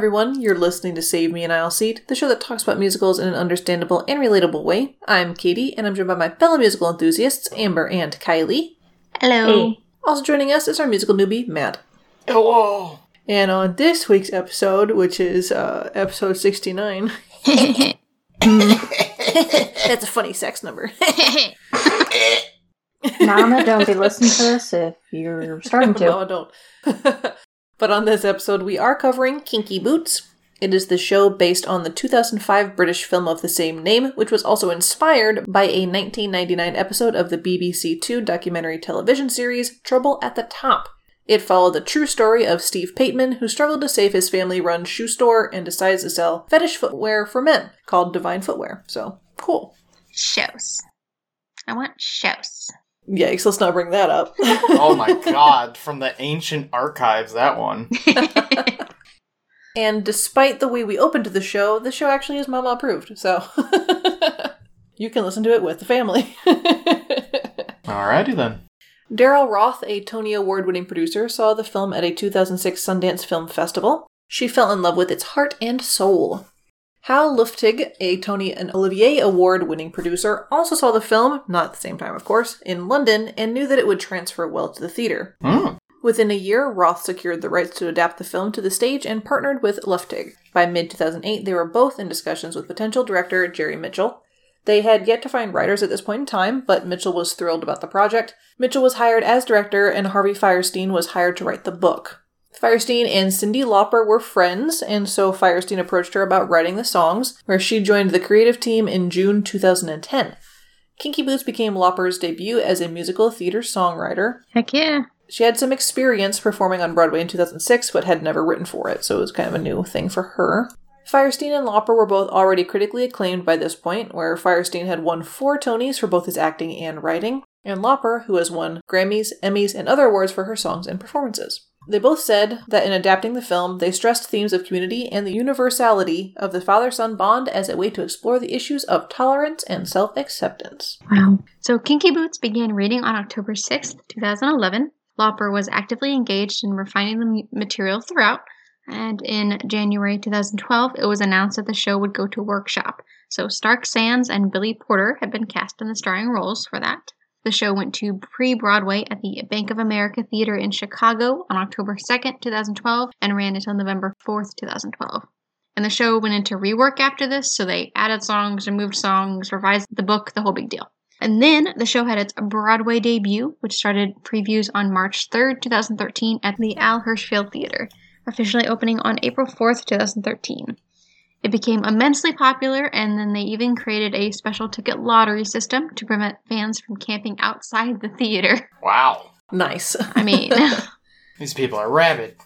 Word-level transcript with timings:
everyone. 0.00 0.40
You're 0.40 0.56
listening 0.56 0.94
to 0.94 1.02
Save 1.02 1.30
Me 1.30 1.44
an 1.44 1.50
Aisle 1.50 1.70
Seat, 1.70 2.08
the 2.08 2.14
show 2.14 2.26
that 2.28 2.40
talks 2.40 2.62
about 2.62 2.78
musicals 2.78 3.18
in 3.18 3.28
an 3.28 3.34
understandable 3.34 4.02
and 4.08 4.18
relatable 4.18 4.64
way. 4.64 4.96
I'm 5.06 5.34
Katie, 5.34 5.76
and 5.76 5.86
I'm 5.86 5.94
joined 5.94 6.08
by 6.08 6.14
my 6.14 6.30
fellow 6.30 6.56
musical 6.56 6.88
enthusiasts, 6.88 7.50
Amber 7.54 7.86
and 7.86 8.18
Kylie. 8.18 8.76
Hello. 9.20 9.74
Also 10.02 10.22
joining 10.22 10.52
us 10.52 10.68
is 10.68 10.80
our 10.80 10.86
musical 10.86 11.14
newbie, 11.14 11.46
Matt. 11.46 11.80
Hello. 12.26 13.00
And 13.28 13.50
on 13.50 13.76
this 13.76 14.08
week's 14.08 14.32
episode, 14.32 14.92
which 14.92 15.20
is 15.20 15.52
uh, 15.52 15.90
episode 15.92 16.38
69, 16.38 17.12
that's 17.44 17.98
a 20.02 20.06
funny 20.06 20.32
sex 20.32 20.62
number. 20.62 20.92
Mama, 23.20 23.66
don't 23.66 23.86
be 23.86 23.92
listening 23.92 24.30
to 24.30 24.42
this 24.44 24.72
if 24.72 24.94
you're 25.10 25.60
starting 25.60 25.92
to. 25.92 26.04
no, 26.06 26.26
don't. 26.26 26.50
but 27.80 27.90
on 27.90 28.04
this 28.04 28.24
episode, 28.24 28.62
we 28.62 28.78
are 28.78 28.94
covering 28.94 29.40
Kinky 29.40 29.78
Boots. 29.78 30.28
It 30.60 30.74
is 30.74 30.88
the 30.88 30.98
show 30.98 31.30
based 31.30 31.66
on 31.66 31.82
the 31.82 31.90
2005 31.90 32.76
British 32.76 33.04
film 33.04 33.26
of 33.26 33.40
the 33.40 33.48
same 33.48 33.82
name, 33.82 34.12
which 34.14 34.30
was 34.30 34.44
also 34.44 34.68
inspired 34.68 35.50
by 35.50 35.62
a 35.62 35.86
1999 35.86 36.76
episode 36.76 37.16
of 37.16 37.30
the 37.30 37.38
BBC 37.38 38.00
Two 38.00 38.20
documentary 38.20 38.78
television 38.78 39.30
series 39.30 39.80
Trouble 39.80 40.18
at 40.22 40.36
the 40.36 40.42
Top. 40.42 40.90
It 41.24 41.40
followed 41.40 41.72
the 41.72 41.80
true 41.80 42.06
story 42.06 42.44
of 42.44 42.60
Steve 42.60 42.92
Pateman, 42.94 43.38
who 43.38 43.48
struggled 43.48 43.80
to 43.80 43.88
save 43.88 44.12
his 44.12 44.28
family 44.28 44.60
run 44.60 44.84
shoe 44.84 45.08
store 45.08 45.48
and 45.54 45.64
decides 45.64 46.02
to 46.02 46.10
sell 46.10 46.46
fetish 46.50 46.76
footwear 46.76 47.24
for 47.24 47.40
men 47.40 47.70
called 47.86 48.12
Divine 48.12 48.42
Footwear. 48.42 48.84
So, 48.88 49.20
cool. 49.38 49.74
Shows. 50.10 50.82
I 51.66 51.72
want 51.72 51.92
shows. 51.98 52.70
Yikes, 53.10 53.44
let's 53.44 53.60
not 53.60 53.74
bring 53.74 53.90
that 53.90 54.10
up. 54.10 54.34
Oh 54.72 54.94
my 54.94 55.12
god, 55.24 55.76
from 55.76 55.98
the 55.98 56.14
ancient 56.20 56.70
archives, 56.72 57.32
that 57.32 57.58
one. 57.58 57.90
And 59.76 60.04
despite 60.04 60.60
the 60.60 60.68
way 60.68 60.82
we 60.82 60.98
opened 60.98 61.26
the 61.26 61.40
show, 61.40 61.78
the 61.78 61.92
show 61.92 62.08
actually 62.08 62.38
is 62.38 62.48
mama 62.48 62.70
approved, 62.70 63.16
so 63.16 63.44
you 64.96 65.10
can 65.10 65.24
listen 65.24 65.42
to 65.44 65.52
it 65.52 65.62
with 65.62 65.78
the 65.78 65.84
family. 65.84 66.36
Alrighty 67.84 68.34
then. 68.34 68.62
Daryl 69.12 69.48
Roth, 69.48 69.84
a 69.86 70.02
Tony 70.02 70.32
Award 70.34 70.66
winning 70.66 70.86
producer, 70.86 71.28
saw 71.28 71.54
the 71.54 71.64
film 71.64 71.92
at 71.92 72.04
a 72.04 72.12
2006 72.12 72.80
Sundance 72.80 73.24
Film 73.24 73.48
Festival. 73.48 74.06
She 74.28 74.48
fell 74.48 74.72
in 74.72 74.82
love 74.82 74.96
with 74.96 75.10
its 75.10 75.22
heart 75.22 75.54
and 75.60 75.80
soul. 75.80 76.46
Hal 77.04 77.34
Luftig, 77.34 77.92
a 77.98 78.18
Tony 78.18 78.52
and 78.52 78.70
Olivier 78.74 79.20
Award 79.20 79.66
winning 79.66 79.90
producer, 79.90 80.46
also 80.50 80.74
saw 80.74 80.92
the 80.92 81.00
film, 81.00 81.40
not 81.48 81.66
at 81.66 81.72
the 81.72 81.80
same 81.80 81.96
time 81.96 82.14
of 82.14 82.24
course, 82.24 82.60
in 82.60 82.88
London 82.88 83.28
and 83.38 83.54
knew 83.54 83.66
that 83.66 83.78
it 83.78 83.86
would 83.86 84.00
transfer 84.00 84.46
well 84.46 84.68
to 84.68 84.80
the 84.80 84.88
theater. 84.88 85.36
Hmm. 85.40 85.78
Within 86.02 86.30
a 86.30 86.34
year, 86.34 86.66
Roth 86.68 87.02
secured 87.02 87.42
the 87.42 87.50
rights 87.50 87.76
to 87.78 87.88
adapt 87.88 88.18
the 88.18 88.24
film 88.24 88.52
to 88.52 88.60
the 88.60 88.70
stage 88.70 89.06
and 89.06 89.24
partnered 89.24 89.62
with 89.62 89.80
Luftig. 89.86 90.32
By 90.52 90.66
mid 90.66 90.90
2008, 90.90 91.44
they 91.44 91.54
were 91.54 91.66
both 91.66 91.98
in 91.98 92.08
discussions 92.08 92.56
with 92.56 92.66
potential 92.66 93.04
director 93.04 93.46
Jerry 93.48 93.76
Mitchell. 93.76 94.22
They 94.64 94.82
had 94.82 95.08
yet 95.08 95.22
to 95.22 95.28
find 95.28 95.54
writers 95.54 95.82
at 95.82 95.88
this 95.88 96.00
point 96.02 96.20
in 96.20 96.26
time, 96.26 96.60
but 96.66 96.86
Mitchell 96.86 97.12
was 97.12 97.32
thrilled 97.32 97.62
about 97.62 97.80
the 97.80 97.86
project. 97.86 98.34
Mitchell 98.58 98.82
was 98.82 98.94
hired 98.94 99.24
as 99.24 99.44
director, 99.44 99.88
and 99.88 100.08
Harvey 100.08 100.32
Fierstein 100.32 100.90
was 100.90 101.08
hired 101.08 101.36
to 101.38 101.44
write 101.44 101.64
the 101.64 101.72
book. 101.72 102.19
Fierstein 102.54 103.06
and 103.06 103.30
Cyndi 103.30 103.64
Lauper 103.64 104.06
were 104.06 104.20
friends, 104.20 104.82
and 104.82 105.08
so 105.08 105.32
Fierstein 105.32 105.78
approached 105.78 106.14
her 106.14 106.22
about 106.22 106.48
writing 106.48 106.76
the 106.76 106.84
songs, 106.84 107.40
where 107.46 107.60
she 107.60 107.80
joined 107.80 108.10
the 108.10 108.20
creative 108.20 108.60
team 108.60 108.88
in 108.88 109.10
June 109.10 109.42
2010. 109.42 110.36
Kinky 110.98 111.22
Boots 111.22 111.42
became 111.42 111.74
Lauper's 111.74 112.18
debut 112.18 112.58
as 112.58 112.80
a 112.80 112.88
musical 112.88 113.30
theater 113.30 113.60
songwriter. 113.60 114.40
Heck 114.50 114.72
yeah. 114.72 115.04
She 115.30 115.44
had 115.44 115.58
some 115.58 115.72
experience 115.72 116.40
performing 116.40 116.82
on 116.82 116.92
Broadway 116.92 117.20
in 117.20 117.28
2006, 117.28 117.90
but 117.92 118.04
had 118.04 118.22
never 118.22 118.44
written 118.44 118.66
for 118.66 118.90
it, 118.90 119.04
so 119.04 119.16
it 119.16 119.20
was 119.20 119.32
kind 119.32 119.48
of 119.48 119.54
a 119.54 119.58
new 119.58 119.84
thing 119.84 120.08
for 120.08 120.22
her. 120.22 120.68
Fierstein 121.10 121.56
and 121.56 121.66
Lauper 121.66 121.96
were 121.96 122.06
both 122.06 122.28
already 122.30 122.64
critically 122.64 123.04
acclaimed 123.04 123.46
by 123.46 123.56
this 123.56 123.74
point, 123.74 124.14
where 124.14 124.36
Fierstein 124.36 124.86
had 124.86 125.02
won 125.02 125.22
four 125.22 125.58
Tonys 125.58 125.98
for 125.98 126.06
both 126.06 126.26
his 126.26 126.36
acting 126.36 126.76
and 126.76 127.02
writing, 127.02 127.42
and 127.64 127.80
Lauper, 127.80 128.26
who 128.26 128.36
has 128.36 128.50
won 128.50 128.80
Grammys, 128.90 129.32
Emmys, 129.42 129.74
and 129.74 129.88
other 129.88 130.06
awards 130.06 130.32
for 130.32 130.44
her 130.44 130.56
songs 130.56 130.86
and 130.86 131.00
performances. 131.00 131.66
They 131.88 131.98
both 131.98 132.20
said 132.20 132.60
that 132.68 132.84
in 132.84 132.92
adapting 132.92 133.32
the 133.32 133.42
film, 133.42 133.78
they 133.78 133.90
stressed 133.90 134.28
themes 134.28 134.52
of 134.52 134.64
community 134.64 135.08
and 135.08 135.26
the 135.26 135.32
universality 135.32 136.34
of 136.36 136.52
the 136.52 136.60
father 136.60 136.90
son 136.90 137.16
bond 137.16 137.48
as 137.48 137.68
a 137.68 137.76
way 137.76 137.90
to 137.90 138.02
explore 138.02 138.38
the 138.38 138.54
issues 138.54 138.84
of 138.84 139.08
tolerance 139.08 139.62
and 139.64 139.88
self 139.88 140.16
acceptance. 140.16 140.98
Wow. 141.10 141.38
So 141.60 141.78
Kinky 141.78 142.10
Boots 142.10 142.38
began 142.38 142.74
reading 142.74 143.02
on 143.02 143.16
October 143.16 143.54
6th, 143.54 143.96
2011. 144.08 144.92
Lauper 145.18 145.52
was 145.52 145.68
actively 145.70 146.14
engaged 146.14 146.64
in 146.64 146.70
refining 146.70 147.18
the 147.18 147.42
material 147.52 148.00
throughout, 148.00 148.40
and 148.88 149.20
in 149.22 149.58
January 149.66 150.18
2012, 150.18 150.92
it 150.98 151.06
was 151.06 151.20
announced 151.20 151.56
that 151.56 151.66
the 151.66 151.74
show 151.74 151.98
would 151.98 152.14
go 152.14 152.26
to 152.26 152.42
workshop. 152.42 153.02
So 153.30 153.48
Stark 153.48 153.86
Sands 153.86 154.28
and 154.28 154.50
Billy 154.50 154.74
Porter 154.74 155.18
had 155.20 155.30
been 155.30 155.46
cast 155.46 155.80
in 155.80 155.88
the 155.88 155.96
starring 155.96 156.28
roles 156.28 156.66
for 156.66 156.80
that. 156.80 157.12
The 157.42 157.50
show 157.50 157.72
went 157.72 157.94
to 157.94 158.18
pre 158.20 158.52
Broadway 158.52 159.04
at 159.10 159.22
the 159.22 159.42
Bank 159.48 159.70
of 159.70 159.78
America 159.78 160.22
Theater 160.22 160.54
in 160.54 160.70
Chicago 160.70 161.46
on 161.48 161.56
October 161.56 161.96
2nd, 161.96 162.42
2012, 162.42 163.10
and 163.22 163.34
ran 163.34 163.56
until 163.56 163.72
November 163.72 164.14
4th, 164.26 164.54
2012. 164.56 165.24
And 165.74 165.84
the 165.84 165.88
show 165.88 166.18
went 166.18 166.34
into 166.34 166.56
rework 166.56 167.00
after 167.00 167.26
this, 167.26 167.56
so 167.56 167.64
they 167.64 167.92
added 167.94 168.22
songs, 168.22 168.66
removed 168.66 168.94
songs, 168.94 169.52
revised 169.52 169.86
the 169.90 170.02
book, 170.02 170.32
the 170.34 170.42
whole 170.42 170.52
big 170.52 170.68
deal. 170.68 170.90
And 171.18 171.42
then 171.42 171.72
the 171.76 171.86
show 171.86 172.04
had 172.04 172.18
its 172.18 172.34
Broadway 172.34 173.00
debut, 173.00 173.56
which 173.60 173.74
started 173.74 174.16
previews 174.22 174.68
on 174.74 174.92
March 174.92 175.30
3rd, 175.30 175.62
2013, 175.62 176.40
at 176.42 176.56
the 176.58 176.76
Al 176.76 177.00
Hirschfeld 177.00 177.52
Theater, 177.52 177.88
officially 178.26 178.66
opening 178.66 179.00
on 179.00 179.18
April 179.22 179.46
4th, 179.46 179.86
2013. 179.86 180.76
It 181.42 181.50
became 181.50 181.84
immensely 181.84 182.32
popular, 182.34 182.84
and 182.84 183.18
then 183.18 183.32
they 183.32 183.40
even 183.40 183.74
created 183.74 184.14
a 184.14 184.30
special 184.30 184.68
ticket 184.68 185.00
lottery 185.00 185.44
system 185.44 185.94
to 185.94 186.04
prevent 186.04 186.36
fans 186.48 186.80
from 186.80 186.96
camping 186.96 187.36
outside 187.40 188.00
the 188.00 188.08
theater. 188.08 188.68
Wow. 188.82 189.30
Nice. 189.52 189.96
I 190.16 190.22
mean, 190.22 190.52
These 191.38 191.54
people 191.54 191.78
are 191.78 191.90
rabid. 191.90 192.36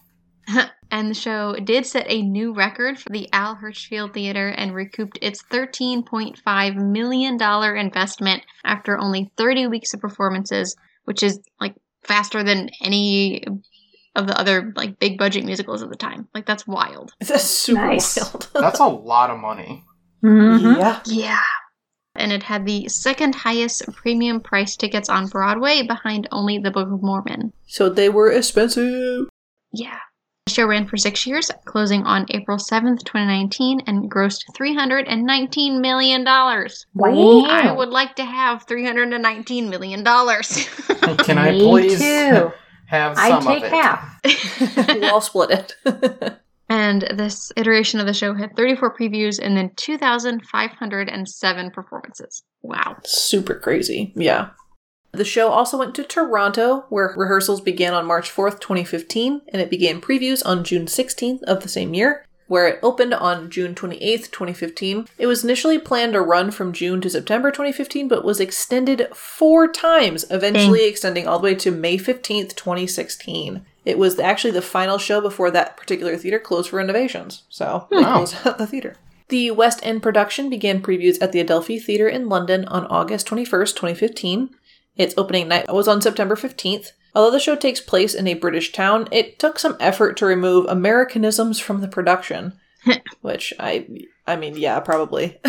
and 0.90 1.10
the 1.10 1.14
show 1.14 1.54
did 1.54 1.86
set 1.86 2.06
a 2.08 2.22
new 2.22 2.54
record 2.54 2.98
for 2.98 3.10
the 3.10 3.28
Al 3.32 3.56
Hirschfeld 3.56 4.14
Theater 4.14 4.48
and 4.48 4.74
recouped 4.74 5.18
its 5.22 5.42
$13.5 5.44 6.76
million 6.76 7.34
investment 7.76 8.42
after 8.64 8.98
only 8.98 9.32
30 9.36 9.66
weeks 9.68 9.94
of 9.94 10.00
performances, 10.00 10.76
which 11.04 11.22
is 11.22 11.40
like 11.60 11.74
faster 12.02 12.42
than 12.42 12.70
any 12.82 13.44
of 14.16 14.26
the 14.26 14.38
other 14.38 14.72
like 14.76 14.98
big 14.98 15.18
budget 15.18 15.44
musicals 15.44 15.82
at 15.82 15.88
the 15.90 15.96
time. 15.96 16.28
Like 16.34 16.46
that's 16.46 16.66
wild. 16.66 17.12
That's 17.20 17.44
super 17.44 17.86
Nice. 17.86 18.16
wild. 18.16 18.48
That's 18.54 18.80
a 18.80 18.86
lot 18.86 19.30
of 19.30 19.38
money. 19.40 19.84
Mhm. 20.24 20.78
Yeah. 20.78 21.00
Yeah. 21.06 21.40
And 22.16 22.30
it 22.32 22.44
had 22.44 22.64
the 22.64 22.88
second 22.88 23.34
highest 23.34 23.82
premium 23.92 24.40
price 24.40 24.76
tickets 24.76 25.08
on 25.08 25.26
Broadway 25.26 25.82
behind 25.82 26.28
only 26.30 26.58
The 26.58 26.70
Book 26.70 26.88
of 26.92 27.02
Mormon. 27.02 27.52
So 27.66 27.88
they 27.88 28.08
were 28.08 28.30
expensive. 28.30 29.26
Yeah. 29.72 29.98
The 30.46 30.52
show 30.52 30.66
ran 30.66 30.86
for 30.86 30.96
six 30.96 31.26
years, 31.26 31.50
closing 31.64 32.04
on 32.04 32.26
April 32.28 32.58
7th, 32.58 33.02
2019, 33.04 33.80
and 33.88 34.08
grossed 34.10 34.44
$319 34.56 35.80
million. 35.80 36.22
Wow. 36.24 37.46
I 37.48 37.72
would 37.72 37.88
like 37.88 38.14
to 38.16 38.24
have 38.24 38.64
$319 38.66 39.68
million. 39.70 40.04
Can 40.04 41.38
I 41.38 41.50
Me 41.50 41.60
please 41.68 41.98
too. 42.88 42.96
have 42.96 43.18
I'd 43.18 43.42
take 43.42 43.64
of 43.64 43.64
it? 43.64 43.72
half. 43.72 44.88
we'll 44.88 45.12
all 45.12 45.20
split 45.20 45.50
it. 45.50 46.38
and 46.68 47.02
this 47.14 47.52
iteration 47.56 48.00
of 48.00 48.06
the 48.06 48.14
show 48.14 48.34
had 48.34 48.56
34 48.56 48.96
previews 48.96 49.38
and 49.42 49.56
then 49.56 49.70
2,507 49.76 51.70
performances. 51.70 52.42
Wow. 52.62 52.96
super 53.04 53.54
crazy. 53.54 54.12
Yeah. 54.16 54.50
The 55.12 55.24
show 55.24 55.48
also 55.48 55.78
went 55.78 55.94
to 55.94 56.02
Toronto, 56.02 56.86
where 56.88 57.14
rehearsals 57.16 57.60
began 57.60 57.94
on 57.94 58.04
March 58.04 58.30
4th, 58.30 58.58
2015, 58.58 59.42
and 59.52 59.62
it 59.62 59.70
began 59.70 60.00
previews 60.00 60.44
on 60.44 60.64
June 60.64 60.86
16th 60.86 61.40
of 61.44 61.62
the 61.62 61.68
same 61.68 61.94
year, 61.94 62.26
where 62.46 62.68
it 62.68 62.78
opened 62.82 63.14
on 63.14 63.50
June 63.50 63.74
28th, 63.74 64.30
2015. 64.30 65.08
It 65.18 65.26
was 65.26 65.44
initially 65.44 65.78
planned 65.78 66.12
to 66.12 66.20
run 66.20 66.50
from 66.50 66.72
June 66.72 67.00
to 67.00 67.10
September 67.10 67.50
2015, 67.50 68.08
but 68.08 68.24
was 68.24 68.40
extended 68.40 69.08
four 69.14 69.70
times, 69.70 70.24
eventually 70.30 70.86
extending 70.86 71.26
all 71.26 71.38
the 71.38 71.44
way 71.44 71.54
to 71.54 71.70
May 71.70 71.96
15th, 71.96 72.54
2016. 72.54 73.64
It 73.84 73.98
was 73.98 74.18
actually 74.18 74.52
the 74.52 74.62
final 74.62 74.98
show 74.98 75.20
before 75.20 75.50
that 75.50 75.76
particular 75.76 76.16
theater 76.16 76.38
closed 76.38 76.70
for 76.70 76.76
renovations, 76.76 77.42
so 77.48 77.86
hmm. 77.90 77.96
they 77.96 78.02
Wow. 78.02 78.16
closed 78.16 78.36
out 78.46 78.58
the 78.58 78.66
theater. 78.66 78.96
The 79.28 79.50
West 79.52 79.80
End 79.82 80.02
production 80.02 80.50
began 80.50 80.82
previews 80.82 81.20
at 81.22 81.32
the 81.32 81.40
Adelphi 81.40 81.78
Theatre 81.78 82.08
in 82.08 82.28
London 82.28 82.66
on 82.66 82.86
August 82.86 83.26
21st, 83.28 83.74
2015. 83.74 84.50
Its 84.96 85.14
opening 85.16 85.48
night 85.48 85.72
was 85.72 85.88
on 85.88 86.02
September 86.02 86.36
15th. 86.36 86.88
Although 87.14 87.30
the 87.30 87.40
show 87.40 87.56
takes 87.56 87.80
place 87.80 88.14
in 88.14 88.26
a 88.26 88.34
British 88.34 88.72
town, 88.72 89.08
it 89.12 89.38
took 89.38 89.58
some 89.58 89.76
effort 89.78 90.16
to 90.16 90.26
remove 90.26 90.66
Americanisms 90.66 91.60
from 91.60 91.80
the 91.80 91.88
production. 91.88 92.58
which 93.22 93.52
I 93.58 93.86
I 94.26 94.36
mean, 94.36 94.56
yeah, 94.56 94.80
probably. 94.80 95.38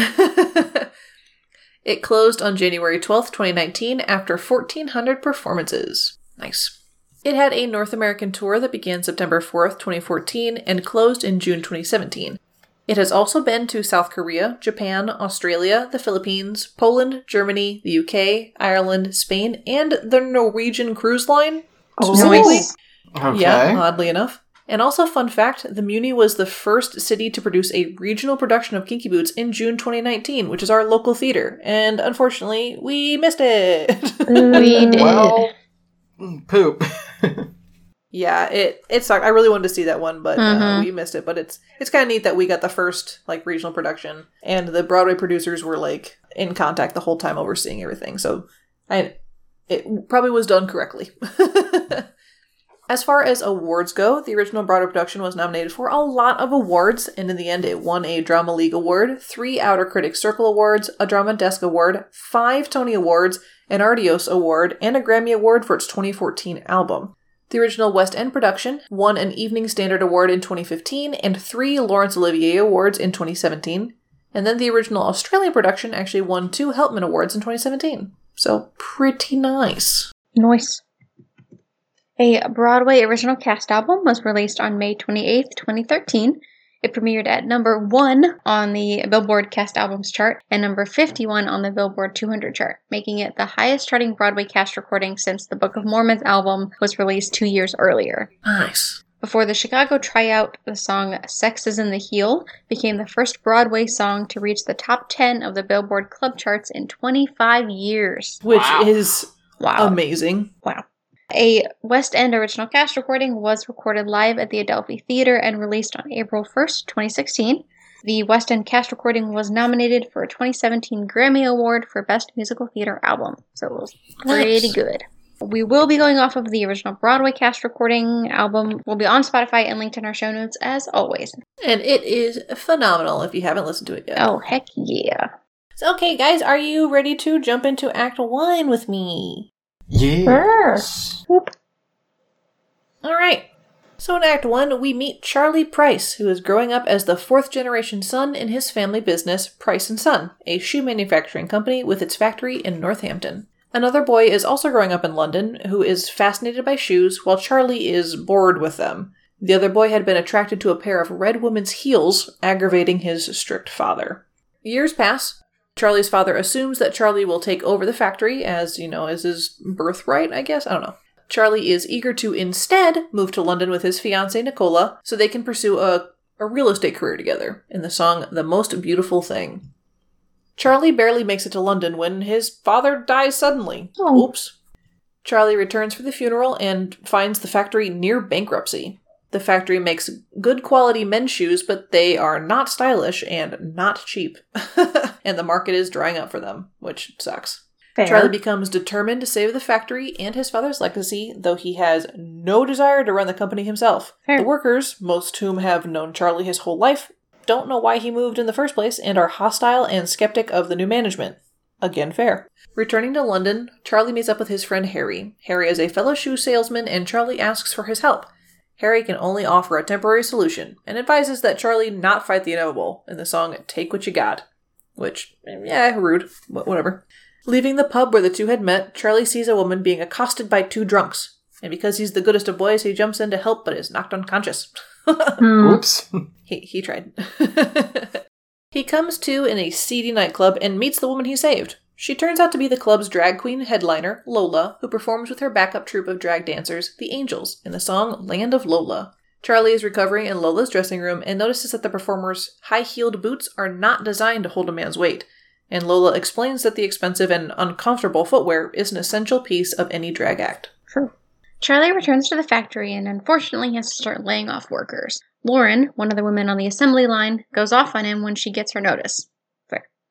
it 1.84 2.02
closed 2.02 2.42
on 2.42 2.58
January 2.58 3.00
12th, 3.00 3.32
2019 3.32 4.02
after 4.02 4.38
1400 4.38 5.22
performances. 5.22 6.18
Nice. 6.38 6.82
It 7.24 7.36
had 7.36 7.54
a 7.54 7.66
North 7.66 7.94
American 7.94 8.32
tour 8.32 8.60
that 8.60 8.72
began 8.72 9.02
September 9.02 9.42
4th, 9.42 9.80
2014, 9.80 10.58
and 10.58 10.86
closed 10.86 11.24
in 11.24 11.40
June 11.40 11.62
2017. 11.62 12.38
It 12.88 12.98
has 12.98 13.12
also 13.12 13.44
been 13.44 13.66
to 13.68 13.84
South 13.84 14.12
Korea, 14.12 14.58
Japan, 14.62 15.10
Australia, 15.10 15.90
the 15.92 16.00
Philippines, 16.00 16.68
Poland, 16.68 17.24
Germany, 17.28 17.82
the 17.84 18.00
UK, 18.00 18.54
Ireland, 18.60 19.16
Spain, 19.16 19.64
and 19.66 19.94
the 20.04 20.22
Norwegian 20.22 20.94
Cruise 20.94 21.28
Line. 21.28 21.64
Specifically. 22.02 22.56
Nice. 22.56 22.76
Okay. 23.16 23.42
Yeah, 23.42 23.80
oddly 23.80 24.10
enough. 24.10 24.42
And 24.68 24.82
also, 24.82 25.06
fun 25.06 25.30
fact 25.30 25.66
the 25.70 25.82
Muny 25.82 26.14
was 26.14 26.36
the 26.36 26.46
first 26.46 27.00
city 27.00 27.30
to 27.30 27.42
produce 27.42 27.72
a 27.74 27.96
regional 28.00 28.36
production 28.36 28.78
of 28.78 28.88
Kinky 28.88 29.10
Boots 29.10 29.32
in 29.32 29.52
June 29.52 29.78
2019, 29.78 30.50
which 30.50 30.64
is 30.64 30.72
our 30.72 30.84
local 30.84 31.14
theater. 31.14 31.62
And 31.64 32.00
unfortunately, 32.00 32.78
we 32.82 33.18
missed 33.18 33.40
it. 33.42 33.92
We 34.28 34.86
did. 34.90 34.96
Well, 34.96 35.52
mm, 36.20 36.48
poop. 36.48 36.84
yeah, 38.16 38.50
it 38.50 38.82
it 38.90 39.04
sucked. 39.04 39.26
I 39.26 39.30
really 39.30 39.50
wanted 39.50 39.68
to 39.68 39.74
see 39.76 39.84
that 39.84 40.00
one, 40.00 40.24
but 40.24 40.40
uh, 40.40 40.42
Mhm. 40.42 40.86
we 40.86 40.92
missed 40.92 41.16
it. 41.16 41.26
But 41.26 41.38
it's 41.38 41.60
it's 41.82 41.90
kind 41.90 42.04
of 42.04 42.08
neat 42.08 42.24
that 42.24 42.38
we 42.38 42.48
got 42.48 42.62
the 42.62 42.70
first 42.70 43.20
like 43.28 43.46
regional 43.46 43.74
production, 43.74 44.28
and 44.42 44.70
the 44.70 44.84
Broadway 44.84 45.16
producers 45.16 45.64
were 45.66 45.78
like 45.78 46.18
in 46.36 46.54
contact 46.54 46.94
the 46.94 47.02
whole 47.02 47.18
time 47.18 47.38
overseeing 47.38 47.84
everything. 47.84 48.18
So 48.18 48.48
I 48.90 49.16
it 49.68 50.08
probably 50.08 50.30
was 50.32 50.48
done 50.48 50.66
correctly. 50.66 51.10
As 52.88 53.02
far 53.04 53.24
as 53.24 53.42
awards 53.42 53.92
go, 53.94 54.22
the 54.22 54.36
original 54.36 54.62
Broadway 54.62 54.86
production 54.86 55.24
was 55.24 55.36
nominated 55.36 55.72
for 55.72 55.88
a 55.88 55.98
lot 55.98 56.40
of 56.40 56.52
awards, 56.52 57.08
and 57.18 57.32
in 57.32 57.36
the 57.36 57.50
end, 57.50 57.66
it 57.66 57.80
won 57.80 58.06
a 58.06 58.22
Drama 58.22 58.54
League 58.54 58.76
Award, 58.76 59.20
three 59.20 59.60
Outer 59.60 59.88
Critics 59.88 60.22
Circle 60.22 60.46
Awards, 60.46 60.92
a 61.00 61.08
Drama 61.08 61.34
Desk 61.34 61.64
Award, 61.64 62.06
five 62.12 62.70
Tony 62.70 62.94
Awards, 62.94 63.40
an 63.72 63.82
Artios 63.82 64.30
Award, 64.32 64.78
and 64.84 64.96
a 64.96 65.02
Grammy 65.02 65.34
Award 65.34 65.66
for 65.66 65.76
its 65.76 65.88
2014 65.88 66.62
album. 66.68 67.16
The 67.50 67.60
original 67.60 67.94
West 67.94 68.16
End 68.16 68.34
production 68.34 68.82
won 68.90 69.18
an 69.18 69.32
Evening 69.32 69.68
Standard 69.68 70.02
Award 70.02 70.32
in 70.32 70.42
2015 70.42 71.14
and 71.16 71.42
three 71.42 71.80
Laurence 71.80 72.18
Olivier 72.18 72.58
Awards 72.58 72.98
in 72.98 73.12
2017. 73.12 73.94
And 74.34 74.46
then 74.46 74.58
the 74.58 74.70
original 74.70 75.04
Australian 75.04 75.54
production 75.54 75.94
actually 75.94 76.22
won 76.22 76.50
two 76.50 76.74
Helpman 76.74 77.04
Awards 77.04 77.36
in 77.36 77.42
2017. 77.42 78.12
So, 78.36 78.72
pretty 78.78 79.38
nice. 79.38 80.12
Nice. 80.36 80.82
A 82.20 82.48
Broadway 82.50 83.02
original 83.02 83.36
cast 83.36 83.72
album 83.72 84.00
was 84.04 84.26
released 84.26 84.60
on 84.60 84.78
May 84.78 84.96
28th, 84.96 85.56
2013. 85.56 86.40
It 86.86 86.94
premiered 86.94 87.26
at 87.26 87.46
number 87.46 87.80
1 87.80 88.42
on 88.46 88.74
the 88.74 89.04
Billboard 89.10 89.50
Cast 89.50 89.76
Albums 89.76 90.12
chart 90.12 90.44
and 90.52 90.62
number 90.62 90.86
51 90.86 91.48
on 91.48 91.64
the 91.64 91.72
Billboard 91.72 92.16
200 92.16 92.54
chart, 92.54 92.78
making 92.92 93.18
it 93.18 93.36
the 93.38 93.46
highest 93.48 93.90
charting 93.90 94.14
Broadway 94.14 94.46
cast 94.46 94.78
recording 94.78 95.18
since 95.18 95.48
the 95.48 95.56
Book 95.56 95.78
of 95.78 95.84
Mormon's 95.84 96.22
album 96.22 96.70
was 96.80 97.00
released 97.00 97.34
two 97.34 97.48
years 97.48 97.74
earlier. 97.80 98.30
Nice. 98.46 99.04
Before 99.20 99.48
the 99.48 99.56
Chicago 99.56 99.98
tryout, 99.98 100.58
the 100.66 100.76
song 100.76 101.18
Sex 101.28 101.66
is 101.66 101.80
in 101.80 101.90
the 101.90 101.98
Heel 101.98 102.46
became 102.70 102.98
the 102.98 103.08
first 103.08 103.42
Broadway 103.42 103.88
song 103.88 104.28
to 104.28 104.40
reach 104.40 104.66
the 104.66 104.76
top 104.76 105.08
10 105.10 105.42
of 105.42 105.56
the 105.56 105.64
Billboard 105.64 106.12
Club 106.12 106.38
charts 106.38 106.70
in 106.70 106.88
25 106.88 107.68
years. 107.68 108.40
Which 108.44 108.60
Wow. 108.60 108.84
is 108.86 109.26
Wow. 109.60 109.88
amazing. 109.88 110.52
Wow. 110.64 110.84
A 111.34 111.64
West 111.82 112.14
End 112.16 112.36
original 112.36 112.68
cast 112.68 112.96
recording 112.96 113.36
was 113.42 113.68
recorded 113.68 114.08
live 114.08 114.38
at 114.38 114.50
the 114.52 114.60
Adelphi 114.60 115.04
Theater 115.08 115.36
and 115.36 115.60
released 115.60 115.96
on 115.96 116.12
April 116.14 116.44
1st, 116.46 116.86
2016. 116.86 117.64
The 118.04 118.24
West 118.24 118.52
End 118.52 118.66
cast 118.68 118.92
recording 118.92 119.34
was 119.34 119.50
nominated 119.50 120.08
for 120.14 120.22
a 120.22 120.28
2017 120.28 121.08
Grammy 121.08 121.48
Award 121.50 121.88
for 121.92 122.04
Best 122.04 122.32
Musical 122.36 122.68
Theater 122.68 123.00
Album, 123.02 123.36
so 123.56 123.66
it 123.68 123.74
was 123.74 123.96
pretty 124.20 124.68
Nice. 124.68 124.74
good. 124.74 125.04
We 125.42 125.64
will 125.64 125.88
be 125.88 125.98
going 125.98 126.18
off 126.18 126.36
of 126.36 126.50
the 126.50 126.64
original 126.66 126.94
Broadway 126.94 127.32
cast 127.32 127.64
recording 127.64 128.30
album. 128.32 128.82
will 128.86 128.96
be 128.96 129.06
on 129.08 129.22
Spotify 129.24 129.66
and 129.66 129.80
linked 129.80 129.98
in 129.98 130.06
our 130.06 130.14
show 130.14 130.32
notes 130.32 130.56
as 130.62 130.88
always. 130.94 131.34
And 131.66 131.82
it 131.82 132.04
is 132.04 132.40
phenomenal 132.56 133.22
if 133.24 133.34
you 133.36 133.42
haven't 133.42 133.66
listened 133.66 133.88
to 133.88 133.96
it 133.96 134.06
yet. 134.08 134.20
Oh, 134.22 134.38
heck 134.40 134.68
yeah. 134.76 135.30
So, 135.76 135.92
okay, 135.96 136.16
guys, 136.16 136.42
are 136.42 136.58
you 136.58 136.90
ready 136.90 137.16
to 137.16 137.40
jump 137.42 137.66
into 137.66 137.92
Act 137.98 138.18
1 138.18 138.70
with 138.70 138.88
me? 138.88 139.52
Yes. 139.88 141.26
All 143.04 143.14
right. 143.14 143.46
So, 143.98 144.16
in 144.18 144.24
Act 144.24 144.46
1, 144.46 144.82
we 144.82 144.94
meet 144.94 145.22
Charlie 145.22 145.64
Price, 145.64 146.14
who 146.14 146.28
is 146.28 146.42
growing 146.42 146.74
up 146.74 146.86
as 146.86 147.06
the 147.06 147.16
fourth 147.16 147.50
generation 147.50 148.02
son 148.02 148.36
in 148.36 148.50
his 148.50 148.70
family 148.70 149.00
business, 149.00 149.48
Price 149.48 149.90
and 149.90 150.00
Son, 150.00 150.32
a 150.46 150.60
shoe 150.60 150.84
manufacturing 150.84 151.48
company 151.48 151.84
with 151.84 152.02
its 152.02 152.16
factory 152.16 152.58
in 152.58 152.80
Northampton. 152.80 153.48
Another 153.74 154.02
boy 154.02 154.26
is 154.26 154.44
also 154.44 154.70
growing 154.70 154.92
up 154.92 155.06
in 155.06 155.16
London, 155.16 155.60
who 155.68 155.82
is 155.82 156.10
fascinated 156.10 156.66
by 156.66 156.76
shoes, 156.76 157.26
while 157.26 157.38
Charlie 157.38 157.88
is 157.88 158.16
bored 158.16 158.60
with 158.60 158.78
them. 158.78 159.14
The 159.42 159.54
other 159.54 159.70
boy 159.70 159.90
had 159.90 160.06
been 160.06 160.18
attracted 160.18 160.60
to 160.62 160.72
a 160.72 160.76
pair 160.76 161.02
of 161.02 161.12
red 161.12 161.42
woman's 161.42 161.72
heels, 161.72 162.38
aggravating 162.42 163.00
his 163.00 163.38
strict 163.38 163.70
father. 163.70 164.26
Years 164.62 164.94
pass. 164.94 165.42
Charlie's 165.76 166.10
father 166.10 166.36
assumes 166.38 166.80
that 166.80 166.94
Charlie 166.94 167.26
will 167.26 167.40
take 167.40 167.62
over 167.64 167.86
the 167.86 167.94
factory, 167.94 168.46
as, 168.46 168.80
you 168.80 168.88
know, 168.88 169.08
as 169.08 169.24
his 169.24 169.50
birthright, 169.66 170.32
I 170.32 170.42
guess? 170.42 170.66
I 170.66 170.74
don't 170.74 170.84
know. 170.84 170.96
Charlie 171.28 171.70
is 171.70 171.90
eager 171.90 172.14
to 172.14 172.34
instead 172.34 173.06
move 173.12 173.32
to 173.32 173.42
London 173.42 173.70
with 173.70 173.82
his 173.82 174.00
fiancee 174.00 174.42
Nicola 174.42 175.00
so 175.04 175.16
they 175.16 175.28
can 175.28 175.44
pursue 175.44 175.80
a, 175.80 176.10
a 176.40 176.46
real 176.46 176.70
estate 176.70 176.96
career 176.96 177.18
together 177.18 177.66
in 177.70 177.82
the 177.82 177.90
song 177.90 178.26
The 178.32 178.44
Most 178.44 178.80
Beautiful 178.82 179.22
Thing. 179.22 179.74
Charlie 180.56 180.92
barely 180.92 181.24
makes 181.24 181.46
it 181.46 181.52
to 181.52 181.60
London 181.60 181.98
when 181.98 182.22
his 182.22 182.50
father 182.50 183.04
dies 183.06 183.36
suddenly. 183.36 183.92
Oh. 184.00 184.24
Oops. 184.24 184.60
Charlie 185.26 185.56
returns 185.56 185.94
for 185.94 186.04
the 186.04 186.12
funeral 186.12 186.56
and 186.62 186.96
finds 187.04 187.40
the 187.40 187.48
factory 187.48 187.90
near 187.90 188.22
bankruptcy. 188.22 189.02
The 189.36 189.42
factory 189.42 189.80
makes 189.80 190.10
good 190.40 190.64
quality 190.64 191.04
men's 191.04 191.30
shoes, 191.30 191.62
but 191.62 191.92
they 191.92 192.16
are 192.16 192.40
not 192.40 192.70
stylish 192.70 193.22
and 193.30 193.76
not 193.76 194.06
cheap. 194.06 194.38
and 195.26 195.38
the 195.38 195.44
market 195.44 195.76
is 195.76 195.90
drying 195.90 196.16
up 196.16 196.32
for 196.32 196.40
them, 196.40 196.70
which 196.80 197.12
sucks. 197.20 197.66
Fair. 197.98 198.08
Charlie 198.08 198.30
becomes 198.30 198.70
determined 198.70 199.20
to 199.20 199.28
save 199.28 199.52
the 199.52 199.60
factory 199.60 200.18
and 200.18 200.36
his 200.36 200.50
father's 200.50 200.80
legacy, 200.80 201.34
though 201.38 201.56
he 201.56 201.74
has 201.74 202.08
no 202.16 202.66
desire 202.66 203.04
to 203.04 203.12
run 203.12 203.28
the 203.28 203.34
company 203.34 203.66
himself. 203.66 204.14
Fair. 204.26 204.38
The 204.38 204.46
workers, 204.46 205.02
most 205.02 205.36
whom 205.36 205.58
have 205.58 205.86
known 205.86 206.14
Charlie 206.14 206.46
his 206.46 206.60
whole 206.60 206.78
life, 206.78 207.12
don't 207.46 207.68
know 207.68 207.78
why 207.78 207.98
he 207.98 208.12
moved 208.12 208.40
in 208.40 208.46
the 208.46 208.54
first 208.54 208.74
place 208.74 208.98
and 208.98 209.18
are 209.18 209.28
hostile 209.28 209.84
and 209.84 210.08
skeptic 210.08 210.50
of 210.50 210.70
the 210.70 210.78
new 210.78 210.88
management. 210.88 211.40
Again, 211.82 212.14
fair. 212.14 212.48
Returning 212.74 213.14
to 213.16 213.22
London, 213.22 213.70
Charlie 213.84 214.14
meets 214.14 214.30
up 214.30 214.40
with 214.40 214.48
his 214.48 214.64
friend 214.64 214.86
Harry. 214.86 215.36
Harry 215.48 215.68
is 215.68 215.78
a 215.78 215.90
fellow 215.90 216.14
shoe 216.14 216.38
salesman, 216.38 216.88
and 216.88 217.06
Charlie 217.06 217.42
asks 217.42 217.74
for 217.74 217.84
his 217.84 218.00
help. 218.00 218.28
Harry 218.78 219.04
can 219.04 219.16
only 219.18 219.46
offer 219.46 219.78
a 219.78 219.84
temporary 219.84 220.24
solution 220.24 220.76
and 220.86 220.98
advises 220.98 221.42
that 221.42 221.58
Charlie 221.58 221.90
not 221.90 222.26
fight 222.28 222.44
the 222.44 222.54
inevitable 222.54 223.04
in 223.08 223.18
the 223.18 223.26
song 223.26 223.56
Take 223.68 223.94
What 223.94 224.06
You 224.06 224.12
Got. 224.14 224.44
Which, 224.96 225.36
yeah, 225.46 225.96
rude. 225.96 226.30
Wh- 226.48 226.68
Whatever. 226.68 227.06
Leaving 227.46 227.76
the 227.76 227.84
pub 227.84 228.12
where 228.14 228.22
the 228.22 228.30
two 228.30 228.48
had 228.48 228.62
met, 228.62 228.94
Charlie 228.96 229.26
sees 229.26 229.48
a 229.48 229.56
woman 229.56 229.84
being 229.84 230.02
accosted 230.02 230.50
by 230.50 230.62
two 230.62 230.84
drunks. 230.84 231.38
And 231.62 231.70
because 231.72 231.98
he's 231.98 232.14
the 232.14 232.22
goodest 232.22 232.48
of 232.48 232.58
boys, 232.58 232.84
he 232.84 232.94
jumps 232.94 233.20
in 233.20 233.32
to 233.32 233.38
help 233.38 233.66
but 233.66 233.76
is 233.78 233.92
knocked 233.92 234.14
unconscious. 234.14 234.74
Hmm. 235.08 235.68
Oops. 235.68 236.10
he, 236.46 236.62
he 236.62 236.82
tried. 236.82 237.12
he 238.72 238.84
comes 238.84 239.20
to 239.20 239.46
in 239.46 239.60
a 239.60 239.70
seedy 239.70 240.12
nightclub 240.12 240.58
and 240.64 240.80
meets 240.80 241.00
the 241.00 241.08
woman 241.08 241.26
he 241.26 241.36
saved. 241.36 241.76
She 241.96 242.14
turns 242.14 242.40
out 242.40 242.52
to 242.52 242.58
be 242.58 242.68
the 242.68 242.78
club's 242.78 243.08
drag 243.08 243.38
queen 243.38 243.62
headliner, 243.62 244.22
Lola, 244.28 244.78
who 244.82 244.88
performs 244.88 245.30
with 245.30 245.40
her 245.40 245.50
backup 245.50 245.86
troupe 245.86 246.08
of 246.08 246.20
drag 246.20 246.46
dancers, 246.46 246.96
the 246.98 247.12
Angels, 247.12 247.62
in 247.64 247.72
the 247.72 247.80
song 247.80 248.26
Land 248.26 248.54
of 248.54 248.66
Lola. 248.66 249.14
Charlie 249.42 249.72
is 249.72 249.84
recovering 249.84 250.26
in 250.26 250.42
Lola's 250.42 250.70
dressing 250.70 251.00
room 251.00 251.24
and 251.26 251.40
notices 251.40 251.72
that 251.72 251.84
the 251.84 251.90
performer's 251.90 252.58
high 252.64 252.82
heeled 252.82 253.22
boots 253.22 253.48
are 253.58 253.72
not 253.72 254.04
designed 254.04 254.44
to 254.44 254.50
hold 254.50 254.68
a 254.68 254.72
man's 254.72 254.98
weight. 254.98 255.24
And 255.70 255.88
Lola 255.88 256.14
explains 256.14 256.64
that 256.64 256.76
the 256.76 256.84
expensive 256.84 257.32
and 257.32 257.54
uncomfortable 257.58 258.26
footwear 258.26 258.72
is 258.74 258.92
an 258.92 258.98
essential 258.98 259.40
piece 259.40 259.72
of 259.72 259.88
any 259.92 260.12
drag 260.12 260.40
act. 260.40 260.72
True. 260.88 261.12
Charlie 261.62 261.94
returns 261.94 262.28
to 262.30 262.36
the 262.36 262.44
factory 262.44 262.94
and 262.94 263.08
unfortunately 263.08 263.74
has 263.76 263.88
to 263.90 263.96
start 263.96 264.26
laying 264.26 264.50
off 264.50 264.70
workers. 264.70 265.20
Lauren, 265.44 265.92
one 265.96 266.12
of 266.12 266.18
the 266.18 266.24
women 266.24 266.50
on 266.50 266.58
the 266.58 266.68
assembly 266.68 267.08
line, 267.08 267.46
goes 267.54 267.72
off 267.72 267.96
on 267.96 268.04
him 268.04 268.24
when 268.24 268.36
she 268.36 268.52
gets 268.52 268.74
her 268.74 268.82
notice. 268.82 269.30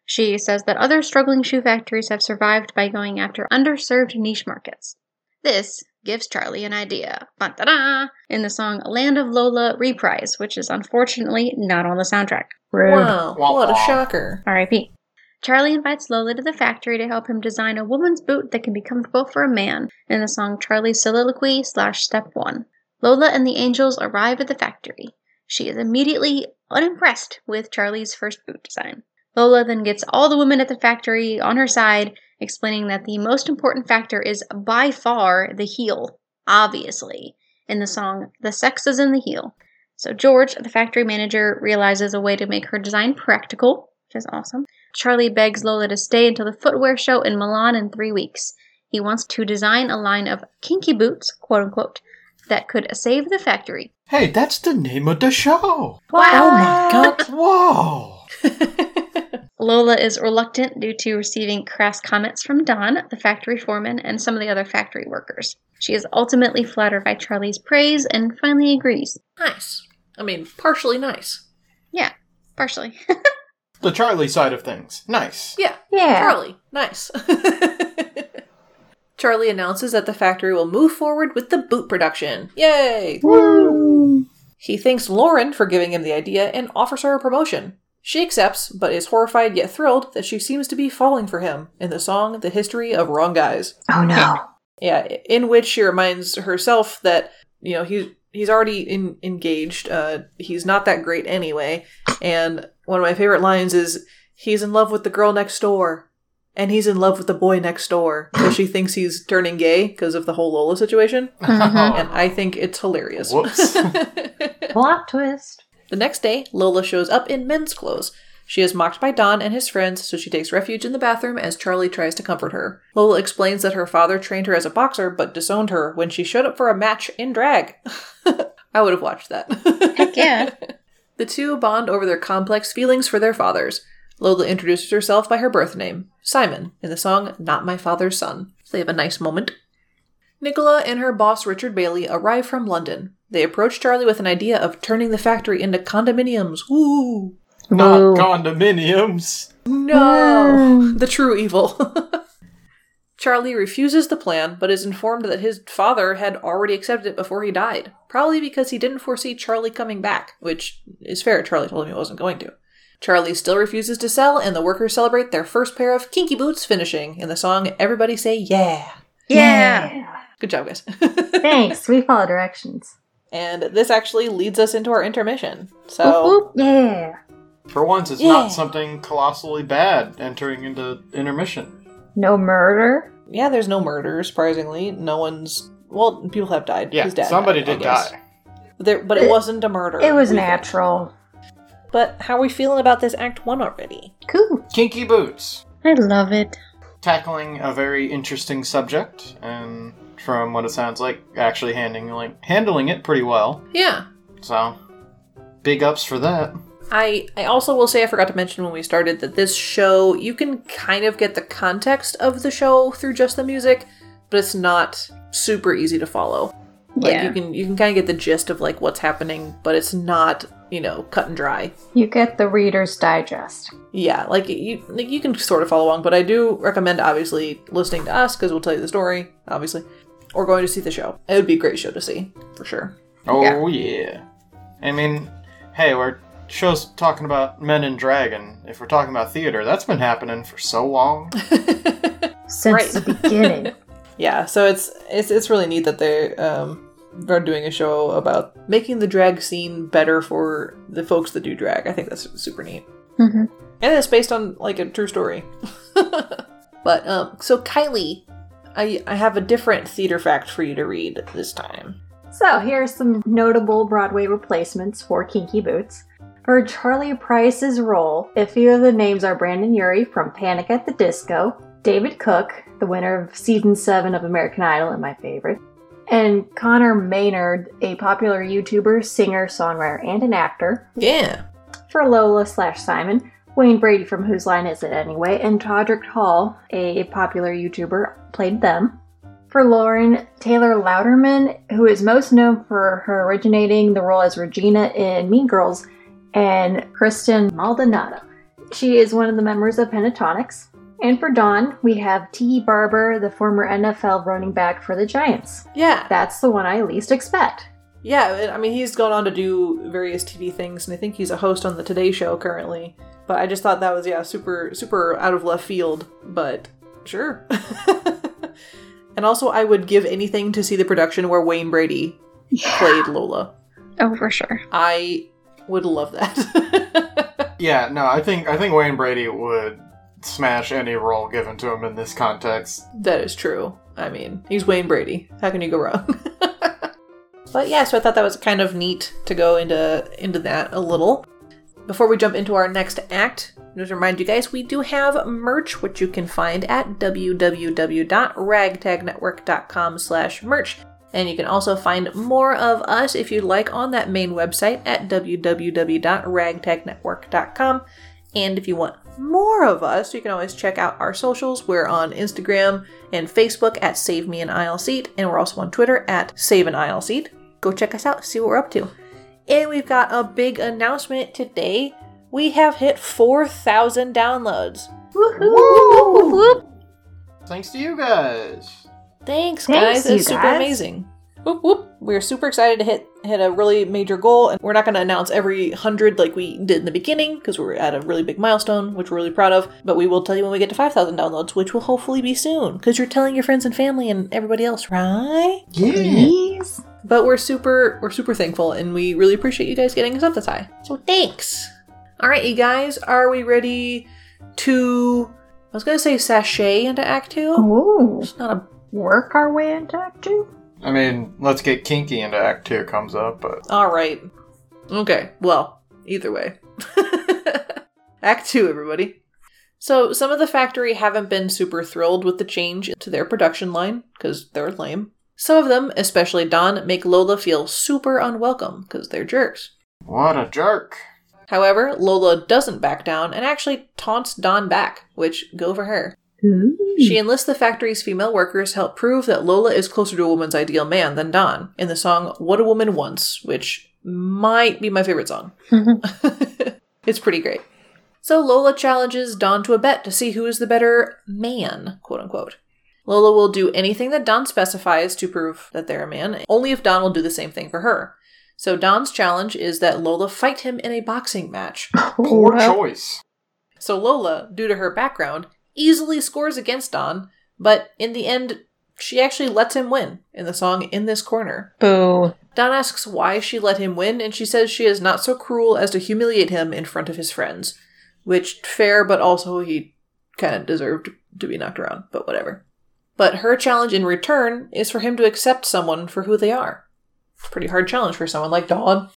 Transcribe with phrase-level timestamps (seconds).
[0.06, 0.25] Fair.
[0.25, 4.96] She says that other struggling shoe factories have survived by going after underserved niche markets.
[5.42, 7.28] This gives Charlie an idea.
[7.38, 8.08] Ba-da-da!
[8.28, 12.46] In the song Land of Lola Reprise, which is unfortunately not on the soundtrack.
[12.73, 12.92] Rude.
[12.92, 14.42] Wow, what a shocker.
[14.46, 14.90] R.I.P.
[15.42, 18.73] Charlie invites Lola to the factory to help him design a woman's boot that can
[18.73, 22.64] be comfortable for a man in the song Charlie's Soliloquy slash Step 1.
[23.02, 25.11] Lola and the angels arrive at the factory.
[25.46, 29.02] She is immediately unimpressed with Charlie's first boot design.
[29.36, 33.18] Lola then gets all the women at the factory on her side, explaining that the
[33.18, 36.18] most important factor is by far the heel.
[36.46, 37.34] obviously,
[37.68, 39.54] in the song The Sex is in the Heel.
[39.96, 44.26] So George, the factory manager, realizes a way to make her design practical, which is
[44.32, 44.66] awesome.
[44.94, 48.54] Charlie begs Lola to stay until the footwear show in Milan in three weeks.
[48.88, 52.00] He wants to design a line of kinky boots, quote unquote,
[52.48, 53.92] that could save the factory.
[54.08, 56.00] Hey, that's the name of the show.
[56.12, 56.30] Wow!
[56.34, 57.22] Oh my god.
[57.30, 58.83] Whoa.
[59.64, 64.35] Lola is reluctant due to receiving crass comments from Don, the factory foreman, and some
[64.35, 65.56] of the other factory workers.
[65.80, 69.18] She is ultimately flattered by Charlie's praise and finally agrees.
[69.38, 69.87] nice.
[70.18, 71.49] I mean, partially nice.
[71.92, 72.12] Yeah,
[72.56, 72.99] partially.
[73.80, 75.04] The Charlie side of things.
[75.09, 75.56] Nice.
[75.59, 75.75] Yeah.
[75.92, 76.21] Yeah.
[76.21, 77.11] Charlie, nice.
[79.18, 82.50] Charlie announces that the factory will move forward with the boot production.
[82.56, 83.21] Yay!
[83.23, 84.25] Woo.
[84.56, 87.76] He thanks Lauren for giving him the idea and offers her a promotion.
[88.06, 91.68] She accepts, but is horrified yet thrilled that she seems to be falling for him
[91.80, 93.76] in the song The History of Wrong Guys.
[93.90, 94.40] Oh no.
[94.78, 97.32] Yeah, in which she reminds herself that,
[97.62, 99.88] you know, he's he's already in, engaged.
[99.88, 101.87] Uh, he's not that great anyway.
[102.20, 106.11] And one of my favorite lines is, he's in love with the girl next door.
[106.56, 108.28] And he's in love with the boy next door.
[108.34, 111.30] Because she thinks he's turning gay because of the whole Lola situation.
[111.40, 111.94] Mhm.
[111.99, 113.32] And I think it's hilarious.
[113.32, 113.75] Whoops.
[114.70, 115.63] Plot twist.
[115.94, 118.10] The next day, Lola shows up in men's clothes.
[118.46, 121.38] She is mocked by Don and his friends, so she takes refuge in the bathroom
[121.38, 122.82] as Charlie tries to comfort her.
[122.96, 126.24] Lola explains that her father trained her as a boxer but disowned her when she
[126.24, 127.76] showed up for a match in drag.
[128.74, 129.52] I would have watched that.
[129.96, 130.54] Heck yeah.
[131.16, 133.82] The two bond over their complex feelings for their fathers.
[134.18, 138.52] Lola introduces herself by her birth name, Simon, in the song Not My Father's Son.
[138.72, 139.52] They have a nice moment.
[140.40, 143.14] Nicola and her boss Richard Bailey arrive from London.
[143.34, 146.70] They approach Charlie with an idea of turning the factory into condominiums.
[146.70, 147.34] Woo!
[147.68, 148.14] Not Woo.
[148.14, 149.52] condominiums.
[149.66, 150.92] No!
[150.92, 151.76] the true evil.
[153.18, 157.42] Charlie refuses the plan, but is informed that his father had already accepted it before
[157.42, 157.90] he died.
[158.08, 161.42] Probably because he didn't foresee Charlie coming back, which is fair.
[161.42, 162.52] Charlie told him he wasn't going to.
[163.00, 166.64] Charlie still refuses to sell, and the workers celebrate their first pair of kinky boots
[166.64, 168.92] finishing in the song Everybody Say Yeah.
[169.28, 170.20] Yeah.
[170.38, 170.82] Good job, guys.
[170.86, 171.88] Thanks.
[171.88, 172.94] We follow directions.
[173.34, 175.68] And this actually leads us into our intermission.
[175.88, 176.52] So.
[176.54, 177.16] Yeah.
[177.68, 178.32] For once, it's Yeah.
[178.32, 181.84] not something colossally bad entering into intermission.
[182.16, 183.10] No murder.
[183.30, 184.92] yeah, there's no murder, surprisingly.
[184.92, 185.70] No one's.
[185.88, 186.92] Well, people have died.
[186.92, 188.10] Yeah, His dad somebody died, I did guess.
[188.10, 188.20] die.
[188.78, 189.98] There, but it, It- wasn't a murder.
[190.00, 190.46] It was we think.
[190.46, 191.12] natural.
[191.90, 194.12] But how are we feeling about this Act 1 already?
[194.28, 194.58] Cool.
[194.74, 195.64] Kinky Boots.
[195.84, 196.56] I love it.
[197.00, 199.92] Tackling a very interesting subject, and
[200.25, 203.62] from what it sounds like, actually handling handling it pretty well.
[203.73, 204.07] Yeah.
[204.40, 204.76] So,
[205.62, 206.54] big ups for that.
[206.90, 210.14] I, I also will say I forgot to mention when we started that this show,
[210.14, 213.87] you can kind of get the context of the show through just the music,
[214.31, 216.54] but it's not super easy to follow.
[216.97, 217.25] Like Yeah.
[217.25, 219.93] you can you can kind of get the gist of like what's happening, but it's
[219.95, 221.73] not, you know, cut and dry.
[221.95, 223.73] You get the Reader's Digest.
[223.93, 227.61] Yeah, like you like you can sort of follow along, but I do recommend obviously
[227.71, 229.83] listening to us because we'll tell you the story, obviously,
[230.34, 231.18] or going to see the show.
[231.28, 232.96] It would be a great show to see for sure.
[233.26, 234.22] Oh yeah.
[234.82, 235.30] I mean,
[235.74, 238.68] hey, we're shows talking about men in drag, and dragon.
[238.70, 241.30] If we're talking about theater, that's been happening for so long.
[242.46, 242.88] Since Right.
[242.90, 243.72] the beginning.
[244.16, 246.88] Yeah, so it's it's it's really neat that they um
[247.28, 251.56] are doing a show about making the drag scene better for the folks that do
[251.56, 251.88] drag.
[251.88, 252.86] I think that's super neat.
[253.18, 253.48] Mhm.
[253.82, 255.42] And it's based on like a true story.
[256.84, 258.22] but um so Kylie,
[258.76, 262.00] I I have a different theater fact for you to read this time.
[262.31, 266.04] So here are some notable Broadway replacements for Kinky Boots.
[266.45, 270.85] For Charlie Price's role, a few of the names are Brendon Urie from Panic at
[270.85, 275.59] the Disco, David Cook, the winner of season 7 of American Idol and my favorite,
[276.09, 280.90] and Conor Maynard, a popular YouTuber, singer, songwriter, and an actor.
[280.97, 281.45] Yeah.
[281.90, 286.58] For Lola slash Simon, Wayne Brady from Whose Line Is It Anyway, and Todrick Hall,
[286.70, 289.00] a popular YouTuber, played them.
[289.49, 294.88] For Lauren, Taylor Louderman, who is most known for her originating the role as Regina
[294.88, 295.87] in Mean Girls,
[296.34, 298.20] and Kirstin Maldonado.
[298.73, 300.66] She is one of the members of Pentatonix.
[301.02, 302.61] And for Don, we have T.
[302.61, 305.66] Barber, the former NFL running back for the Giants.
[305.75, 306.06] Yeah.
[306.08, 307.68] That's the one I least expect.
[308.04, 311.30] Yeah, I mean, he's gone on to do various TV things, and I think he's
[311.30, 312.94] a host on the Today Show currently.
[313.26, 316.68] But I just thought that was, yeah, super, super out of left field, but
[317.04, 317.46] sure.
[319.16, 322.20] and also, I would give anything to see the production where Wayne Brady
[322.54, 323.54] played Lola.
[323.99, 324.61] Oh, for sure.
[324.70, 325.30] I
[325.66, 327.54] would love that.
[327.58, 329.80] yeah, no, I think I think Wayne Brady would
[330.20, 332.84] smash any role given to him in this context.
[333.02, 333.78] that is true.
[333.96, 335.30] I mean, he's Wayne Brady.
[335.40, 336.20] How can you go wrong?
[337.54, 340.75] but yeah, so I thought that was kind of neat to go into into that
[340.75, 341.25] a little.
[341.87, 345.80] Before we jump into our next act, just remind you guys, we do have merch,
[345.80, 350.78] which you can find at www.ragtagnetwork.com slash merch.
[351.12, 354.82] And you can also find more of us if you'd like on that main website
[354.84, 357.82] at www.ragtagnetwork.com.
[358.34, 361.68] And if you want more of us, you can always check out our socials.
[361.68, 365.70] We're on Instagram and Facebook at Save Me an Aisle Seat, and we're also on
[365.70, 367.30] Twitter at Save an Aisle Seat.
[367.64, 368.90] Go check us out, see what we're up to.
[369.49, 371.94] And we've got a big announcement today.
[372.30, 374.88] We have hit 4,000 downloads.
[375.14, 376.66] Woohoo!
[377.47, 378.87] Thanks to you guys.
[379.25, 380.11] Thanks, Thanks, guys.
[380.11, 380.56] you It's super guys.
[380.56, 381.09] amazing.
[381.44, 381.90] Whoop, whoop.
[382.00, 385.00] We're super excited to hit hit a really major goal, and we're not going to
[385.00, 388.38] announce every hundred like we did in the beginning because we're at a really big
[388.38, 389.71] milestone, which we're really proud of.
[389.87, 392.21] But we will tell you when we get to five thousand downloads, which will hopefully
[392.21, 395.62] be soon because you're telling your friends and family and everybody else, right?
[395.73, 395.92] Yeah.
[395.92, 396.83] Please.
[397.04, 400.34] But we're super we're super thankful, and we really appreciate you guys getting us up
[400.34, 400.68] this high.
[400.82, 401.68] So thanks.
[402.20, 404.06] All right, you guys, are we ready
[404.56, 405.30] to?
[405.73, 407.52] I was gonna say sachet into Act Two.
[407.52, 408.20] Ooh.
[408.23, 410.46] It's not a Work our way into Act Two?
[410.80, 414.23] I mean, let's get kinky into Act 2 comes up, but All right.
[414.88, 415.32] Okay.
[415.40, 416.61] Well, either way.
[418.23, 419.23] Act 2, everybody.
[419.80, 423.73] So, some of the factory haven't been super thrilled with the change to their production
[423.73, 425.11] line because they're lame.
[425.36, 429.72] Some of them, especially Don, make Lola feel super unwelcome because they're jerks.
[430.04, 430.96] what a jerk.
[431.48, 436.16] However, Lola doesn't back down and actually taunts Don back, which go for her.
[436.44, 436.76] Ooh.
[436.98, 440.28] She enlists the factory's female workers to help prove that Lola is closer to a
[440.28, 444.90] woman's ideal man than Don in the song What a Woman Wants, which might be
[444.90, 445.52] my favorite song.
[447.06, 447.62] it's pretty great.
[448.20, 452.20] So Lola challenges Don to a bet to see who is the better man, quote
[452.20, 452.56] unquote.
[453.06, 456.82] Lola will do anything that Don specifies to prove that they're a man, only if
[456.82, 458.14] Don will do the same thing for her.
[458.56, 461.90] So Don's challenge is that Lola fight him in a boxing match.
[461.97, 463.23] Poor choice.
[463.78, 468.60] So Lola, due to her background, easily scores against Don, but in the end,
[468.99, 471.75] she actually lets him win in the song In This Corner.
[471.80, 472.34] Boo.
[472.54, 475.76] Don asks why she let him win, and she says she is not so cruel
[475.76, 477.76] as to humiliate him in front of his friends.
[478.23, 479.95] Which, fair, but also he
[480.38, 482.64] kind of deserved to be knocked around, but whatever.
[483.16, 486.84] But her challenge in return is for him to accept someone for who they are.
[487.50, 489.10] Pretty hard challenge for someone like Don.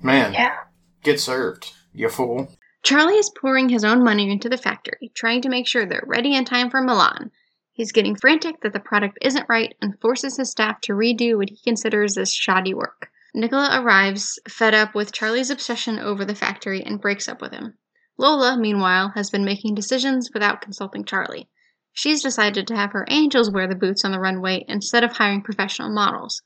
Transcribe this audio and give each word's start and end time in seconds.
Man, 0.00 0.32
Yeah. 0.32 0.56
get 1.02 1.20
served, 1.20 1.72
you 1.92 2.08
fool. 2.08 2.52
Charlie 2.82 3.14
is 3.18 3.30
pouring 3.40 3.68
his 3.68 3.84
own 3.84 4.02
money 4.04 4.30
into 4.30 4.48
the 4.48 4.56
factory, 4.56 5.10
trying 5.14 5.42
to 5.42 5.48
make 5.48 5.66
sure 5.68 5.86
they're 5.86 6.04
ready 6.06 6.34
in 6.34 6.44
time 6.44 6.70
for 6.70 6.82
Milan. 6.82 7.30
He's 7.72 7.92
getting 7.92 8.16
frantic 8.16 8.60
that 8.60 8.72
the 8.72 8.80
product 8.80 9.18
isn't 9.22 9.48
right 9.48 9.74
and 9.80 9.98
forces 10.00 10.36
his 10.36 10.50
staff 10.50 10.80
to 10.82 10.92
redo 10.92 11.36
what 11.38 11.48
he 11.48 11.58
considers 11.64 12.18
as 12.18 12.32
shoddy 12.32 12.74
work. 12.74 13.08
Nicola 13.34 13.80
arrives, 13.80 14.38
fed 14.48 14.74
up 14.74 14.94
with 14.94 15.12
Charlie's 15.12 15.48
obsession 15.48 15.98
over 15.98 16.24
the 16.24 16.34
factory, 16.34 16.82
and 16.82 17.00
breaks 17.00 17.28
up 17.28 17.40
with 17.40 17.52
him. 17.52 17.78
Lola, 18.18 18.58
meanwhile, 18.58 19.10
has 19.14 19.30
been 19.30 19.44
making 19.44 19.74
decisions 19.74 20.30
without 20.34 20.60
consulting 20.60 21.04
Charlie. 21.04 21.48
She's 21.94 22.22
decided 22.22 22.66
to 22.66 22.76
have 22.76 22.92
her 22.92 23.06
angels 23.08 23.50
wear 23.50 23.66
the 23.66 23.74
boots 23.74 24.02
on 24.04 24.12
the 24.12 24.18
runway 24.18 24.64
instead 24.66 25.04
of 25.04 25.12
hiring 25.12 25.42
professional 25.42 25.90
models. 25.90 26.40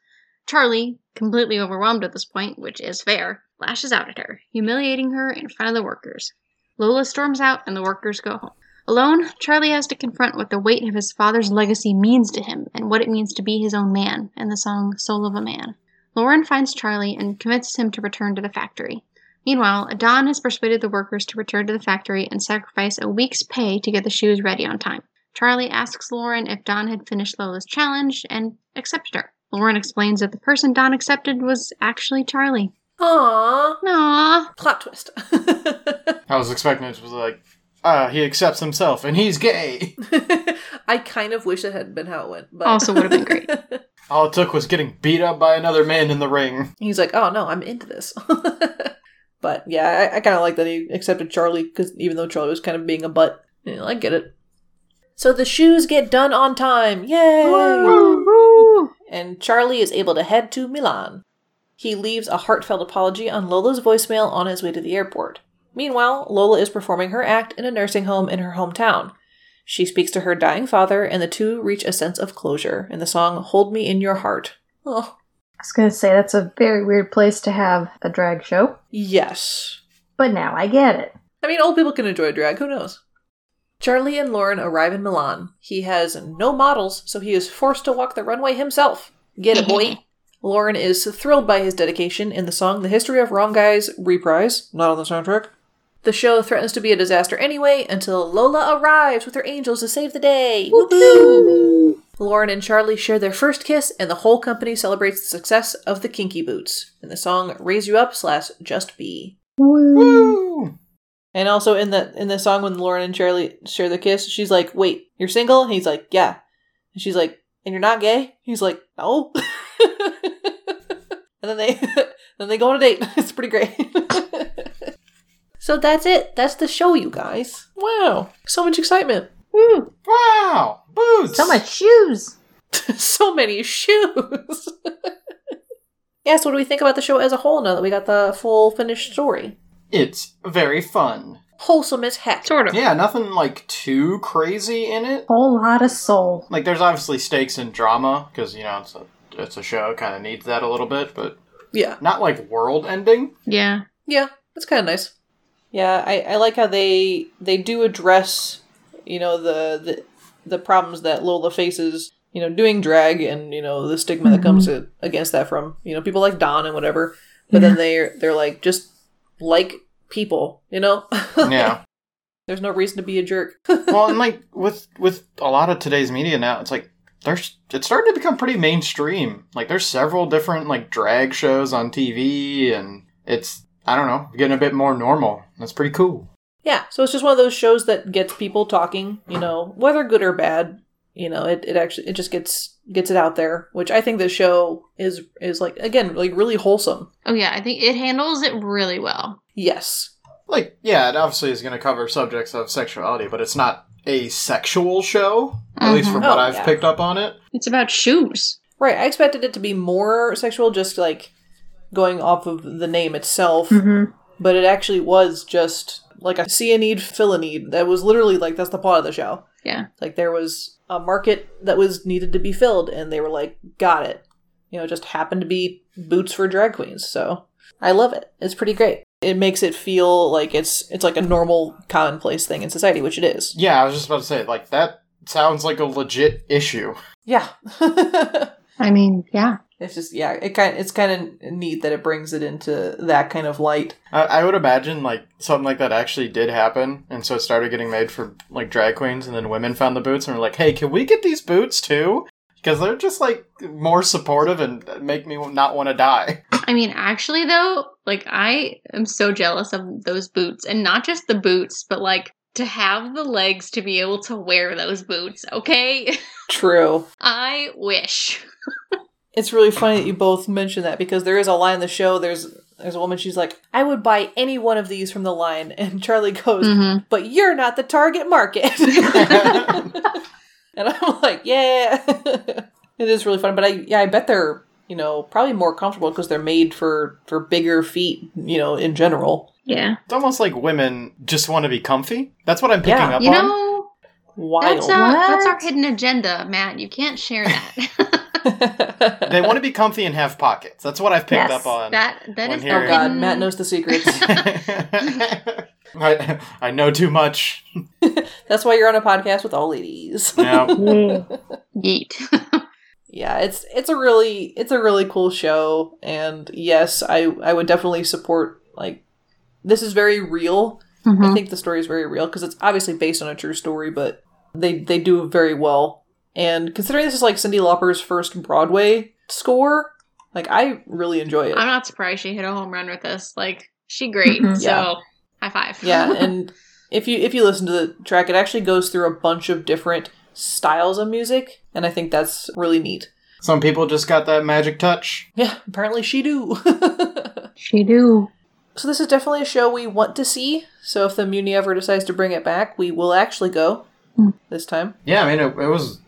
Charlie, 0.44 0.98
completely 1.14 1.58
overwhelmed 1.58 2.02
at 2.02 2.12
this 2.12 2.24
point, 2.24 2.58
which 2.58 2.80
is 2.80 3.00
fair, 3.00 3.44
lashes 3.60 3.92
out 3.92 4.08
at 4.08 4.18
her, 4.18 4.40
humiliating 4.50 5.12
her 5.12 5.30
in 5.30 5.48
front 5.48 5.68
of 5.68 5.74
the 5.74 5.84
workers. 5.84 6.32
Lola 6.78 7.04
storms 7.04 7.40
out 7.40 7.62
and 7.66 7.76
the 7.76 7.82
workers 7.82 8.20
go 8.20 8.38
home. 8.38 8.50
Alone, 8.88 9.30
Charlie 9.38 9.70
has 9.70 9.86
to 9.86 9.94
confront 9.94 10.36
what 10.36 10.50
the 10.50 10.58
weight 10.58 10.82
of 10.82 10.94
his 10.94 11.12
father's 11.12 11.50
legacy 11.50 11.94
means 11.94 12.30
to 12.32 12.42
him 12.42 12.66
and 12.74 12.90
what 12.90 13.02
it 13.02 13.08
means 13.08 13.32
to 13.34 13.42
be 13.42 13.58
his 13.58 13.72
own 13.74 13.92
man 13.92 14.30
in 14.36 14.48
the 14.48 14.56
song 14.56 14.96
Soul 14.96 15.26
of 15.26 15.34
a 15.34 15.40
Man. 15.40 15.74
Lauren 16.16 16.44
finds 16.44 16.74
Charlie 16.74 17.16
and 17.16 17.38
convinces 17.38 17.76
him 17.76 17.90
to 17.92 18.00
return 18.00 18.34
to 18.34 18.42
the 18.42 18.48
factory. 18.48 19.04
Meanwhile, 19.44 19.90
Don 19.96 20.26
has 20.26 20.40
persuaded 20.40 20.80
the 20.80 20.88
workers 20.88 21.24
to 21.26 21.38
return 21.38 21.66
to 21.68 21.72
the 21.72 21.78
factory 21.78 22.26
and 22.30 22.42
sacrifice 22.42 22.98
a 23.00 23.08
week's 23.08 23.42
pay 23.44 23.78
to 23.78 23.90
get 23.92 24.02
the 24.02 24.10
shoes 24.10 24.42
ready 24.42 24.66
on 24.66 24.78
time. 24.78 25.02
Charlie 25.36 25.68
asks 25.68 26.10
Lauren 26.10 26.46
if 26.46 26.64
Don 26.64 26.88
had 26.88 27.06
finished 27.06 27.38
Lola's 27.38 27.66
challenge 27.66 28.24
and 28.30 28.56
accepted 28.74 29.16
her. 29.16 29.32
Lauren 29.52 29.76
explains 29.76 30.20
that 30.20 30.32
the 30.32 30.38
person 30.38 30.72
Don 30.72 30.94
accepted 30.94 31.42
was 31.42 31.74
actually 31.82 32.24
Charlie. 32.24 32.72
Aww. 32.98 33.76
Aww. 33.84 34.56
Plot 34.56 34.80
twist. 34.80 35.10
I 36.28 36.36
was 36.36 36.50
expecting 36.50 36.86
it 36.86 37.02
was 37.02 37.12
like, 37.12 37.42
ah, 37.84 38.08
he 38.08 38.24
accepts 38.24 38.60
himself 38.60 39.04
and 39.04 39.14
he's 39.14 39.36
gay. 39.36 39.94
I 40.88 40.96
kind 41.04 41.34
of 41.34 41.44
wish 41.44 41.64
it 41.64 41.74
had 41.74 41.94
been 41.94 42.06
how 42.06 42.24
it 42.24 42.30
went, 42.30 42.46
but 42.50 42.66
Also 42.66 42.94
would've 42.94 43.10
been 43.10 43.24
great. 43.24 43.50
All 44.10 44.28
it 44.28 44.32
took 44.32 44.54
was 44.54 44.66
getting 44.66 44.96
beat 45.02 45.20
up 45.20 45.38
by 45.38 45.54
another 45.56 45.84
man 45.84 46.10
in 46.10 46.18
the 46.18 46.28
ring. 46.28 46.74
He's 46.78 46.98
like, 46.98 47.10
"Oh 47.12 47.28
no, 47.30 47.48
I'm 47.48 47.60
into 47.62 47.86
this." 47.86 48.14
but 49.40 49.64
yeah, 49.66 50.10
I, 50.12 50.16
I 50.16 50.20
kind 50.20 50.36
of 50.36 50.42
like 50.42 50.54
that 50.56 50.66
he 50.66 50.88
accepted 50.92 51.28
Charlie 51.28 51.64
because 51.64 51.92
even 51.98 52.16
though 52.16 52.28
Charlie 52.28 52.50
was 52.50 52.60
kind 52.60 52.76
of 52.76 52.86
being 52.86 53.02
a 53.02 53.08
butt, 53.08 53.44
you 53.64 53.74
know, 53.74 53.84
I 53.84 53.94
get 53.94 54.12
it. 54.12 54.35
So 55.16 55.32
the 55.32 55.46
shoes 55.46 55.86
get 55.86 56.10
done 56.10 56.34
on 56.34 56.54
time, 56.54 57.04
yay! 57.04 57.44
And 59.10 59.40
Charlie 59.40 59.80
is 59.80 59.90
able 59.90 60.14
to 60.14 60.22
head 60.22 60.52
to 60.52 60.68
Milan. 60.68 61.22
He 61.74 61.94
leaves 61.94 62.28
a 62.28 62.36
heartfelt 62.36 62.82
apology 62.82 63.30
on 63.30 63.48
Lola's 63.48 63.80
voicemail 63.80 64.30
on 64.30 64.46
his 64.46 64.62
way 64.62 64.72
to 64.72 64.80
the 64.80 64.94
airport. 64.94 65.40
Meanwhile, 65.74 66.26
Lola 66.28 66.58
is 66.58 66.68
performing 66.68 67.10
her 67.10 67.22
act 67.22 67.54
in 67.54 67.64
a 67.64 67.70
nursing 67.70 68.04
home 68.04 68.28
in 68.28 68.40
her 68.40 68.52
hometown. 68.56 69.12
She 69.64 69.86
speaks 69.86 70.10
to 70.12 70.20
her 70.20 70.34
dying 70.34 70.66
father, 70.66 71.04
and 71.04 71.22
the 71.22 71.28
two 71.28 71.62
reach 71.62 71.84
a 71.84 71.92
sense 71.92 72.18
of 72.18 72.34
closure 72.34 72.86
in 72.90 72.98
the 72.98 73.06
song 73.06 73.42
Hold 73.42 73.72
Me 73.72 73.86
in 73.86 74.02
Your 74.02 74.16
Heart. 74.16 74.56
Oh, 74.84 75.16
I 75.58 75.62
was 75.62 75.72
gonna 75.72 75.90
say 75.90 76.10
that's 76.10 76.34
a 76.34 76.52
very 76.58 76.84
weird 76.84 77.10
place 77.10 77.40
to 77.42 77.52
have 77.52 77.90
a 78.02 78.10
drag 78.10 78.44
show, 78.44 78.78
yes. 78.90 79.80
but 80.18 80.32
now 80.32 80.54
I 80.54 80.66
get 80.66 81.00
it. 81.00 81.14
I 81.42 81.46
mean, 81.46 81.60
old 81.60 81.76
people 81.76 81.92
can 81.92 82.06
enjoy 82.06 82.32
drag, 82.32 82.58
who 82.58 82.68
knows? 82.68 83.00
Charlie 83.80 84.18
and 84.18 84.32
Lauren 84.32 84.58
arrive 84.58 84.92
in 84.92 85.02
Milan. 85.02 85.50
He 85.60 85.82
has 85.82 86.16
no 86.16 86.52
models, 86.52 87.02
so 87.06 87.20
he 87.20 87.32
is 87.32 87.48
forced 87.48 87.84
to 87.84 87.92
walk 87.92 88.14
the 88.14 88.24
runway 88.24 88.54
himself. 88.54 89.12
Get 89.40 89.58
it, 89.58 89.68
boy. 89.68 89.98
Lauren 90.42 90.76
is 90.76 91.04
thrilled 91.04 91.46
by 91.46 91.60
his 91.60 91.74
dedication 91.74 92.30
in 92.30 92.46
the 92.46 92.52
song 92.52 92.82
The 92.82 92.88
History 92.88 93.20
of 93.20 93.30
Wrong 93.30 93.52
Guys 93.52 93.90
reprise, 93.98 94.68
not 94.72 94.90
on 94.90 94.96
the 94.96 95.04
soundtrack. 95.04 95.48
The 96.02 96.12
show 96.12 96.40
threatens 96.40 96.70
to 96.72 96.80
be 96.80 96.92
a 96.92 96.96
disaster 96.96 97.36
anyway 97.36 97.84
until 97.90 98.30
Lola 98.30 98.78
arrives 98.78 99.26
with 99.26 99.34
her 99.34 99.44
angels 99.44 99.80
to 99.80 99.88
save 99.88 100.12
the 100.12 100.20
day. 100.20 100.70
Woohoo! 100.72 102.00
Lauren 102.18 102.48
and 102.48 102.62
Charlie 102.62 102.96
share 102.96 103.18
their 103.18 103.32
first 103.32 103.64
kiss, 103.64 103.92
and 103.98 104.08
the 104.08 104.16
whole 104.16 104.38
company 104.38 104.76
celebrates 104.76 105.20
the 105.20 105.26
success 105.26 105.74
of 105.74 106.02
the 106.02 106.08
Kinky 106.08 106.42
Boots 106.42 106.92
in 107.02 107.08
the 107.08 107.16
song 107.16 107.56
"Raise 107.58 107.88
You 107.88 107.98
Up" 107.98 108.14
slash 108.14 108.50
"Just 108.62 108.96
Be." 108.96 109.36
Woo! 109.58 110.78
And 111.36 111.50
also 111.50 111.74
in 111.76 111.90
the 111.90 112.18
in 112.18 112.28
the 112.28 112.38
song 112.38 112.62
when 112.62 112.78
Lauren 112.78 113.02
and 113.02 113.14
Charlie 113.14 113.58
share 113.66 113.90
the 113.90 113.98
kiss, 113.98 114.26
she's 114.26 114.50
like, 114.50 114.74
"Wait, 114.74 115.08
you're 115.18 115.28
single?" 115.28 115.64
And 115.64 115.70
he's 115.70 115.84
like, 115.84 116.06
"Yeah." 116.10 116.36
And 116.94 117.02
she's 117.02 117.14
like, 117.14 117.38
and 117.62 117.74
you're 117.74 117.78
not 117.78 118.00
gay?" 118.00 118.36
He's 118.40 118.62
like, 118.62 118.80
"No." 118.96 119.32
and 119.84 121.42
then 121.42 121.58
they 121.58 121.74
then 122.38 122.48
they 122.48 122.56
go 122.56 122.70
on 122.70 122.76
a 122.76 122.78
date. 122.78 123.06
It's 123.18 123.32
pretty 123.32 123.50
great. 123.50 123.76
so 125.58 125.76
that's 125.76 126.06
it. 126.06 126.34
That's 126.36 126.54
the 126.54 126.66
show, 126.66 126.94
you 126.94 127.10
guys. 127.10 127.68
Wow, 127.76 128.30
so 128.46 128.64
much 128.64 128.78
excitement. 128.78 129.30
Woo. 129.52 129.92
Wow, 130.06 130.84
boots. 130.88 131.36
So 131.36 131.46
much 131.46 131.68
shoes. 131.68 132.38
so 132.96 133.34
many 133.34 133.62
shoes. 133.62 134.68
yeah, 136.24 136.38
so 136.38 136.48
what 136.48 136.52
do 136.52 136.56
we 136.56 136.64
think 136.64 136.80
about 136.80 136.96
the 136.96 137.02
show 137.02 137.18
as 137.18 137.32
a 137.32 137.36
whole 137.36 137.60
now 137.60 137.74
that 137.74 137.82
we 137.82 137.90
got 137.90 138.06
the 138.06 138.34
full 138.34 138.70
finished 138.70 139.12
story? 139.12 139.58
It's 139.96 140.34
very 140.44 140.80
fun. 140.80 141.40
Wholesome 141.58 142.04
as 142.04 142.16
heck. 142.16 142.46
Sort 142.46 142.68
of. 142.68 142.74
Yeah, 142.74 142.92
nothing 142.92 143.30
like 143.30 143.66
too 143.66 144.18
crazy 144.20 144.86
in 144.86 145.04
it. 145.04 145.24
Whole 145.26 145.60
lot 145.60 145.82
of 145.82 145.90
soul. 145.90 146.46
Like, 146.50 146.64
there's 146.64 146.82
obviously 146.82 147.18
stakes 147.18 147.56
and 147.56 147.72
drama 147.72 148.28
because 148.30 148.54
you 148.54 148.62
know 148.62 148.80
it's 148.80 148.94
a 148.94 149.06
it's 149.38 149.56
a 149.56 149.62
show, 149.62 149.94
kind 149.94 150.14
of 150.14 150.22
needs 150.22 150.44
that 150.46 150.62
a 150.62 150.68
little 150.68 150.86
bit, 150.86 151.14
but 151.14 151.38
Yeah. 151.72 151.96
not 152.00 152.20
like 152.20 152.50
world 152.50 152.86
ending. 152.86 153.34
Yeah. 153.44 153.82
Yeah, 154.06 154.28
that's 154.54 154.66
kind 154.66 154.80
of 154.80 154.86
nice. 154.86 155.14
Yeah, 155.70 156.02
I, 156.06 156.20
I 156.20 156.36
like 156.36 156.56
how 156.56 156.66
they 156.66 157.26
they 157.40 157.56
do 157.56 157.82
address, 157.82 158.60
you 159.04 159.18
know, 159.18 159.36
the, 159.36 159.80
the 159.82 160.04
the 160.46 160.58
problems 160.58 161.02
that 161.02 161.24
Lola 161.24 161.50
faces, 161.50 162.12
you 162.32 162.40
know, 162.40 162.48
doing 162.48 162.80
drag 162.80 163.20
and 163.20 163.52
you 163.52 163.60
know 163.60 163.88
the 163.88 163.98
stigma 163.98 164.30
that 164.30 164.42
comes 164.42 164.68
mm-hmm. 164.68 164.84
to, 164.84 164.90
against 165.02 165.32
that 165.32 165.48
from 165.48 165.76
you 165.82 165.94
know 165.94 166.00
people 166.00 166.20
like 166.20 166.38
Don 166.38 166.66
and 166.66 166.74
whatever. 166.74 167.16
But 167.50 167.60
then 167.60 167.74
they're 167.74 168.14
they're 168.18 168.34
like 168.34 168.62
just 168.62 168.90
like 169.40 169.74
people, 170.08 170.62
you 170.70 170.80
know. 170.80 171.04
Yeah. 171.36 171.82
There's 172.46 172.60
no 172.60 172.70
reason 172.70 172.98
to 172.98 173.02
be 173.02 173.18
a 173.18 173.24
jerk. 173.24 173.54
well, 173.68 174.06
and 174.06 174.18
like 174.18 174.40
with 174.54 174.86
with 175.00 175.26
a 175.38 175.50
lot 175.50 175.68
of 175.68 175.80
today's 175.80 176.12
media 176.12 176.38
now, 176.38 176.60
it's 176.60 176.70
like 176.70 176.90
there's 177.24 177.58
it's 177.72 177.86
starting 177.86 178.14
to 178.14 178.18
become 178.20 178.36
pretty 178.36 178.56
mainstream. 178.56 179.46
Like 179.54 179.66
there's 179.66 179.84
several 179.84 180.26
different 180.26 180.68
like 180.68 180.90
drag 180.90 181.34
shows 181.34 181.72
on 181.72 181.90
TV, 181.90 182.72
and 182.72 183.02
it's 183.26 183.66
I 183.84 183.96
don't 183.96 184.06
know 184.06 184.28
getting 184.36 184.56
a 184.56 184.60
bit 184.60 184.74
more 184.74 184.96
normal. 184.96 185.42
That's 185.58 185.72
pretty 185.72 185.90
cool. 185.90 186.28
Yeah, 186.62 186.84
so 186.90 187.02
it's 187.02 187.12
just 187.12 187.24
one 187.24 187.32
of 187.32 187.38
those 187.38 187.54
shows 187.54 187.86
that 187.86 188.10
gets 188.10 188.34
people 188.34 188.66
talking, 188.66 189.20
you 189.28 189.38
know, 189.38 189.72
whether 189.76 190.02
good 190.02 190.22
or 190.22 190.32
bad. 190.32 190.80
You 191.16 191.30
know, 191.30 191.44
it, 191.44 191.64
it 191.66 191.76
actually 191.76 192.08
it 192.08 192.12
just 192.12 192.30
gets 192.30 192.76
gets 192.92 193.10
it 193.10 193.16
out 193.16 193.36
there, 193.36 193.68
which 193.72 193.90
I 193.90 194.00
think 194.02 194.18
the 194.18 194.28
show 194.28 194.84
is 194.98 195.22
is 195.40 195.60
like 195.62 195.76
again 195.78 196.14
like 196.14 196.36
really 196.36 196.56
wholesome. 196.56 197.10
Oh 197.24 197.32
yeah, 197.34 197.52
I 197.54 197.60
think 197.62 197.82
it 197.82 197.96
handles 197.96 198.42
it 198.42 198.52
really 198.62 198.98
well. 198.98 199.42
Yes. 199.54 200.10
Like 200.46 200.76
yeah, 200.82 201.08
it 201.08 201.16
obviously 201.16 201.50
is 201.50 201.62
going 201.62 201.72
to 201.72 201.78
cover 201.78 202.06
subjects 202.06 202.52
of 202.54 202.70
sexuality, 202.70 203.28
but 203.28 203.40
it's 203.40 203.56
not 203.56 203.86
a 204.06 204.28
sexual 204.28 205.00
show. 205.02 205.56
At 205.78 205.94
least 205.94 206.10
from 206.12 206.20
what 206.22 206.38
Oh, 206.38 206.42
I've 206.42 206.54
yeah. 206.54 206.64
picked 206.66 206.84
up 206.84 207.00
on 207.00 207.16
it. 207.18 207.34
It's 207.52 207.66
about 207.66 207.90
shoes. 207.90 208.60
Right, 208.78 208.96
I 208.96 209.06
expected 209.06 209.42
it 209.42 209.54
to 209.54 209.60
be 209.60 209.72
more 209.72 210.36
sexual 210.36 210.70
just 210.70 210.98
like 210.98 211.32
going 211.94 212.20
off 212.20 212.46
of 212.46 212.62
the 212.62 212.86
name 212.86 213.14
itself, 213.14 213.70
Mm-hmm. 213.70 214.12
but 214.38 214.54
it 214.54 214.64
actually 214.64 215.00
was 215.00 215.44
just 215.44 216.02
like 216.20 216.38
a 216.38 216.48
see 216.48 216.74
a 216.74 216.78
need, 216.78 217.00
fill 217.02 217.32
a 217.32 217.38
need. 217.38 217.70
That 217.72 217.86
was 217.86 218.04
literally 218.04 218.36
like 218.36 218.56
that's 218.56 218.68
the 218.70 218.78
plot 218.78 218.98
of 218.98 219.04
the 219.04 219.12
show. 219.12 219.44
Yeah. 219.64 219.86
Like 220.00 220.16
there 220.16 220.30
was 220.30 220.75
a 220.88 220.98
market 220.98 221.48
that 221.62 221.78
was 221.78 222.06
needed 222.06 222.32
to 222.32 222.38
be 222.38 222.52
filled 222.52 222.88
and 222.88 223.12
they 223.12 223.20
were 223.20 223.28
like, 223.28 223.58
got 223.78 224.04
it. 224.06 224.26
You 224.70 224.78
know, 224.78 224.84
it 224.84 224.88
just 224.88 225.06
happened 225.06 225.40
to 225.40 225.46
be 225.46 225.82
boots 225.96 226.32
for 226.32 226.48
drag 226.48 226.74
queens. 226.74 227.08
So 227.08 227.46
I 227.80 227.92
love 227.92 228.12
it. 228.12 228.32
It's 228.40 228.54
pretty 228.54 228.74
great. 228.74 229.04
It 229.20 229.36
makes 229.36 229.62
it 229.62 229.74
feel 229.74 230.30
like 230.30 230.54
it's 230.54 230.90
it's 230.90 231.04
like 231.04 231.16
a 231.16 231.22
normal 231.22 231.76
commonplace 231.88 232.46
thing 232.46 232.62
in 232.62 232.70
society, 232.70 233.00
which 233.00 233.18
it 233.18 233.24
is. 233.24 233.54
Yeah, 233.56 233.80
I 233.80 233.84
was 233.84 233.94
just 233.94 234.06
about 234.06 234.18
to 234.18 234.26
say 234.26 234.44
like 234.44 234.70
that 234.70 235.02
sounds 235.26 235.64
like 235.64 235.80
a 235.80 235.84
legit 235.84 236.44
issue. 236.48 236.94
Yeah. 237.24 237.48
I 238.78 238.90
mean, 238.90 239.24
yeah. 239.32 239.58
It's 239.78 239.94
just 239.94 240.14
yeah, 240.14 240.32
it 240.32 240.50
kind 240.50 240.76
it's 240.76 240.90
kind 240.90 241.12
of 241.42 241.52
neat 241.52 241.82
that 241.82 241.92
it 241.92 242.02
brings 242.02 242.32
it 242.32 242.42
into 242.42 242.96
that 242.98 243.28
kind 243.30 243.46
of 243.46 243.60
light. 243.60 243.96
I, 244.10 244.22
I 244.22 244.44
would 244.44 244.54
imagine 244.54 245.02
like 245.02 245.26
something 245.38 245.64
like 245.64 245.78
that 245.78 245.92
actually 245.92 246.28
did 246.28 246.48
happen, 246.48 247.04
and 247.10 247.24
so 247.24 247.34
it 247.34 247.40
started 247.40 247.70
getting 247.70 247.90
made 247.90 248.10
for 248.10 248.34
like 248.50 248.70
drag 248.70 248.94
queens, 248.96 249.26
and 249.26 249.36
then 249.36 249.48
women 249.48 249.74
found 249.74 249.94
the 249.94 250.00
boots 250.00 250.26
and 250.26 250.36
were 250.36 250.42
like, 250.42 250.56
"Hey, 250.56 250.72
can 250.72 250.90
we 250.90 251.04
get 251.04 251.22
these 251.22 251.42
boots 251.42 251.80
too?" 251.80 252.26
Because 252.56 252.80
they're 252.80 252.96
just 252.96 253.20
like 253.20 253.46
more 253.60 254.02
supportive 254.02 254.60
and 254.60 254.84
make 255.02 255.26
me 255.26 255.36
not 255.52 255.76
want 255.76 255.88
to 255.88 255.94
die. 255.94 256.42
I 256.52 256.72
mean, 256.72 256.90
actually, 256.94 257.44
though, 257.44 257.84
like, 258.06 258.24
I 258.26 258.80
am 258.92 259.06
so 259.06 259.30
jealous 259.30 259.72
of 259.72 260.02
those 260.04 260.28
boots. 260.28 260.64
And 260.64 260.82
not 260.82 261.04
just 261.04 261.28
the 261.28 261.38
boots, 261.38 261.84
but 261.88 262.00
like 262.00 262.32
to 262.54 262.64
have 262.64 263.14
the 263.14 263.22
legs 263.22 263.70
to 263.70 263.82
be 263.82 264.00
able 264.00 264.20
to 264.22 264.34
wear 264.34 264.74
those 264.74 265.02
boots, 265.02 265.44
okay? 265.52 266.16
True. 266.50 267.06
I 267.20 267.70
wish. 267.76 268.44
It's 269.36 269.52
really 269.52 269.70
funny 269.70 269.98
that 269.98 270.06
you 270.06 270.14
both 270.14 270.48
mentioned 270.48 270.86
that 270.86 270.98
because 270.98 271.24
there 271.24 271.38
is 271.38 271.46
a 271.46 271.52
line 271.52 271.74
in 271.74 271.80
the 271.80 271.88
show. 271.88 272.18
There's 272.18 272.46
there's 272.78 272.94
a 272.94 273.00
woman. 273.00 273.18
She's 273.18 273.36
like, 273.36 273.60
"I 273.74 273.82
would 273.82 274.02
buy 274.02 274.30
any 274.36 274.56
one 274.58 274.78
of 274.78 274.88
these 274.88 275.12
from 275.12 275.22
the 275.22 275.34
line," 275.34 275.72
and 275.78 276.02
Charlie 276.02 276.32
goes, 276.32 276.66
Mm-hmm. 276.66 277.04
"But 277.10 277.30
you're 277.30 277.54
not 277.54 277.76
the 277.76 277.82
target 277.82 278.28
market." 278.28 278.78
and 280.74 280.88
I'm 280.88 281.20
like, 281.20 281.42
"Yeah, 281.44 282.02
it 282.98 283.08
is 283.08 283.26
really 283.26 283.38
fun." 283.38 283.54
But 283.54 283.64
I 283.64 283.68
yeah, 283.68 284.00
I 284.00 284.06
bet 284.06 284.26
they're 284.26 284.62
you 284.88 284.96
know 284.96 285.22
probably 285.24 285.52
more 285.52 285.74
comfortable 285.74 286.10
because 286.10 286.28
they're 286.28 286.38
made 286.38 286.72
for 286.74 287.18
for 287.26 287.40
bigger 287.40 287.82
feet. 287.82 288.30
You 288.34 288.58
know, 288.58 288.76
in 288.76 288.94
general. 288.94 289.52
Yeah. 289.64 289.96
It's 290.04 290.12
almost 290.12 290.38
like 290.38 290.54
women 290.54 291.12
just 291.24 291.48
want 291.48 291.64
to 291.64 291.68
be 291.68 291.80
comfy. 291.80 292.32
That's 292.44 292.62
what 292.62 292.70
I'm 292.70 292.82
picking 292.82 292.98
Yeah. 292.98 293.16
up 293.16 293.22
You 293.22 293.30
on. 293.32 293.48
know, 293.48 293.90
Wild. 294.36 294.76
that's, 294.76 294.88
uh, 294.88 295.12
that's 295.12 295.44
our 295.44 295.58
hidden 295.58 295.84
agenda, 295.84 296.46
Matt. 296.48 296.78
You 296.78 296.88
can't 296.88 297.18
share 297.18 297.46
that. 297.46 298.22
They 299.30 299.40
want 299.40 299.54
to 299.56 299.60
be 299.60 299.72
comfy 299.72 300.04
and 300.04 300.14
have 300.14 300.38
pockets. 300.38 300.82
That's 300.82 301.00
what 301.00 301.12
I've 301.12 301.26
picked 301.26 301.48
Yes. 301.50 301.60
up 301.60 301.66
on. 301.66 301.90
that 301.92 302.22
that 302.36 302.48
When 302.48 302.58
is 302.58 302.62
hearing- 302.64 302.84
oh 302.86 302.88
God, 302.88 303.12
Matt 303.16 303.38
knows 303.38 303.56
the 303.56 303.64
secrets. 303.64 304.04
I, 305.98 306.38
I 306.60 306.70
know 306.70 306.90
too 306.90 307.10
much. 307.10 307.64
That's 308.48 308.64
why 308.64 308.74
you're 308.76 308.88
on 308.88 308.94
a 308.94 309.00
podcast 309.00 309.42
with 309.44 309.54
all 309.54 309.68
ladies. 309.70 310.34
Yeah. 310.36 310.66
Yeah. 310.68 311.24
Yeet. 311.76 312.14
yeah 313.08 313.38
it's 313.38 313.64
it's 313.74 313.88
a 313.88 313.96
really 313.96 314.46
it's 314.56 314.72
a 314.72 314.82
really 314.82 315.04
cool 315.04 315.30
show 315.30 315.96
and 316.02 316.50
yes 316.52 317.02
i 317.02 317.24
i 317.42 317.52
would 317.52 317.66
definitely 317.66 318.02
support 318.02 318.60
like 318.74 319.04
this 319.62 319.80
is 319.82 319.92
very 319.92 320.20
real 320.20 320.80
i 321.06 321.10
Mhm. 321.10 321.32
think 321.34 321.50
the 321.50 321.56
story 321.56 321.78
is 321.78 321.86
very 321.86 322.04
real 322.06 322.26
because 322.26 322.42
it's 322.42 322.56
obviously 322.60 322.94
based 322.94 323.22
on 323.22 323.28
a 323.28 323.34
true 323.34 323.54
story 323.54 323.90
but 323.90 324.22
they 324.54 324.80
they 324.80 324.98
do 324.98 325.28
very 325.28 325.54
well 325.54 326.04
and 326.36 326.74
considering 326.74 327.04
this 327.04 327.14
is 327.14 327.22
like 327.22 327.34
cyndi 327.36 327.60
lauper's 327.60 328.00
first 328.00 328.40
broadway 328.42 329.12
score 329.28 329.90
like 330.34 330.46
i 330.50 330.80
really 330.86 331.20
enjoy 331.20 331.48
it 331.50 331.56
I'm 331.56 331.66
not 331.66 331.86
surprised 331.86 332.20
she 332.22 332.34
hit 332.34 332.44
a 332.44 332.52
home 332.52 332.70
run 332.70 332.86
with 332.88 333.00
this. 333.00 333.32
Like, 333.36 333.70
she 333.88 334.10
great. 334.10 334.40
Mhm. 334.42 334.56
So, 334.56 334.62
Yeah. 334.68 334.94
high 335.42 335.50
five. 335.50 335.82
yeah 335.82 336.12
and 336.18 336.52
if 336.90 337.08
you 337.08 337.18
if 337.18 337.34
you 337.34 337.42
listen 337.42 337.66
to 337.66 337.72
the 337.72 337.96
track 338.04 338.28
it 338.28 338.36
actually 338.36 338.60
goes 338.60 338.90
through 338.90 339.06
a 339.06 339.14
bunch 339.20 339.48
of 339.48 339.64
different 339.64 340.10
styles 340.34 340.98
of 340.98 341.08
music 341.08 341.62
and 341.74 341.84
i 341.86 341.90
think 341.90 342.10
that's 342.10 342.50
really 342.56 342.78
neat 342.78 343.10
Some 343.40 343.60
people 343.60 343.86
just 343.86 344.06
got 344.06 344.26
that 344.26 344.44
magic 344.44 344.78
touch. 344.78 345.30
yeah 345.34 345.54
apparently 345.66 346.02
she 346.02 346.22
do 346.22 346.56
She 347.58 347.84
do. 347.84 348.28
So 348.74 348.86
this 348.86 349.00
is 349.00 349.06
definitely 349.06 349.40
a 349.40 349.46
show 349.46 349.72
we 349.72 349.86
want 349.86 350.14
to 350.16 350.26
see. 350.26 350.64
So 350.82 351.06
if 351.06 351.16
the 351.16 351.22
Muny 351.22 351.54
ever 351.54 351.72
decides 351.72 352.04
to 352.04 352.12
bring 352.12 352.32
it 352.32 352.44
back, 352.44 352.76
we 352.78 352.90
will 352.90 353.14
actually 353.14 353.48
go 353.48 353.86
Hmm. 354.14 354.30
this 354.50 354.66
time. 354.66 354.94
Yeah, 355.06 355.24
I 355.24 355.30
mean, 355.34 355.40
it, 355.40 355.56
it 355.58 355.66
was 355.68 356.00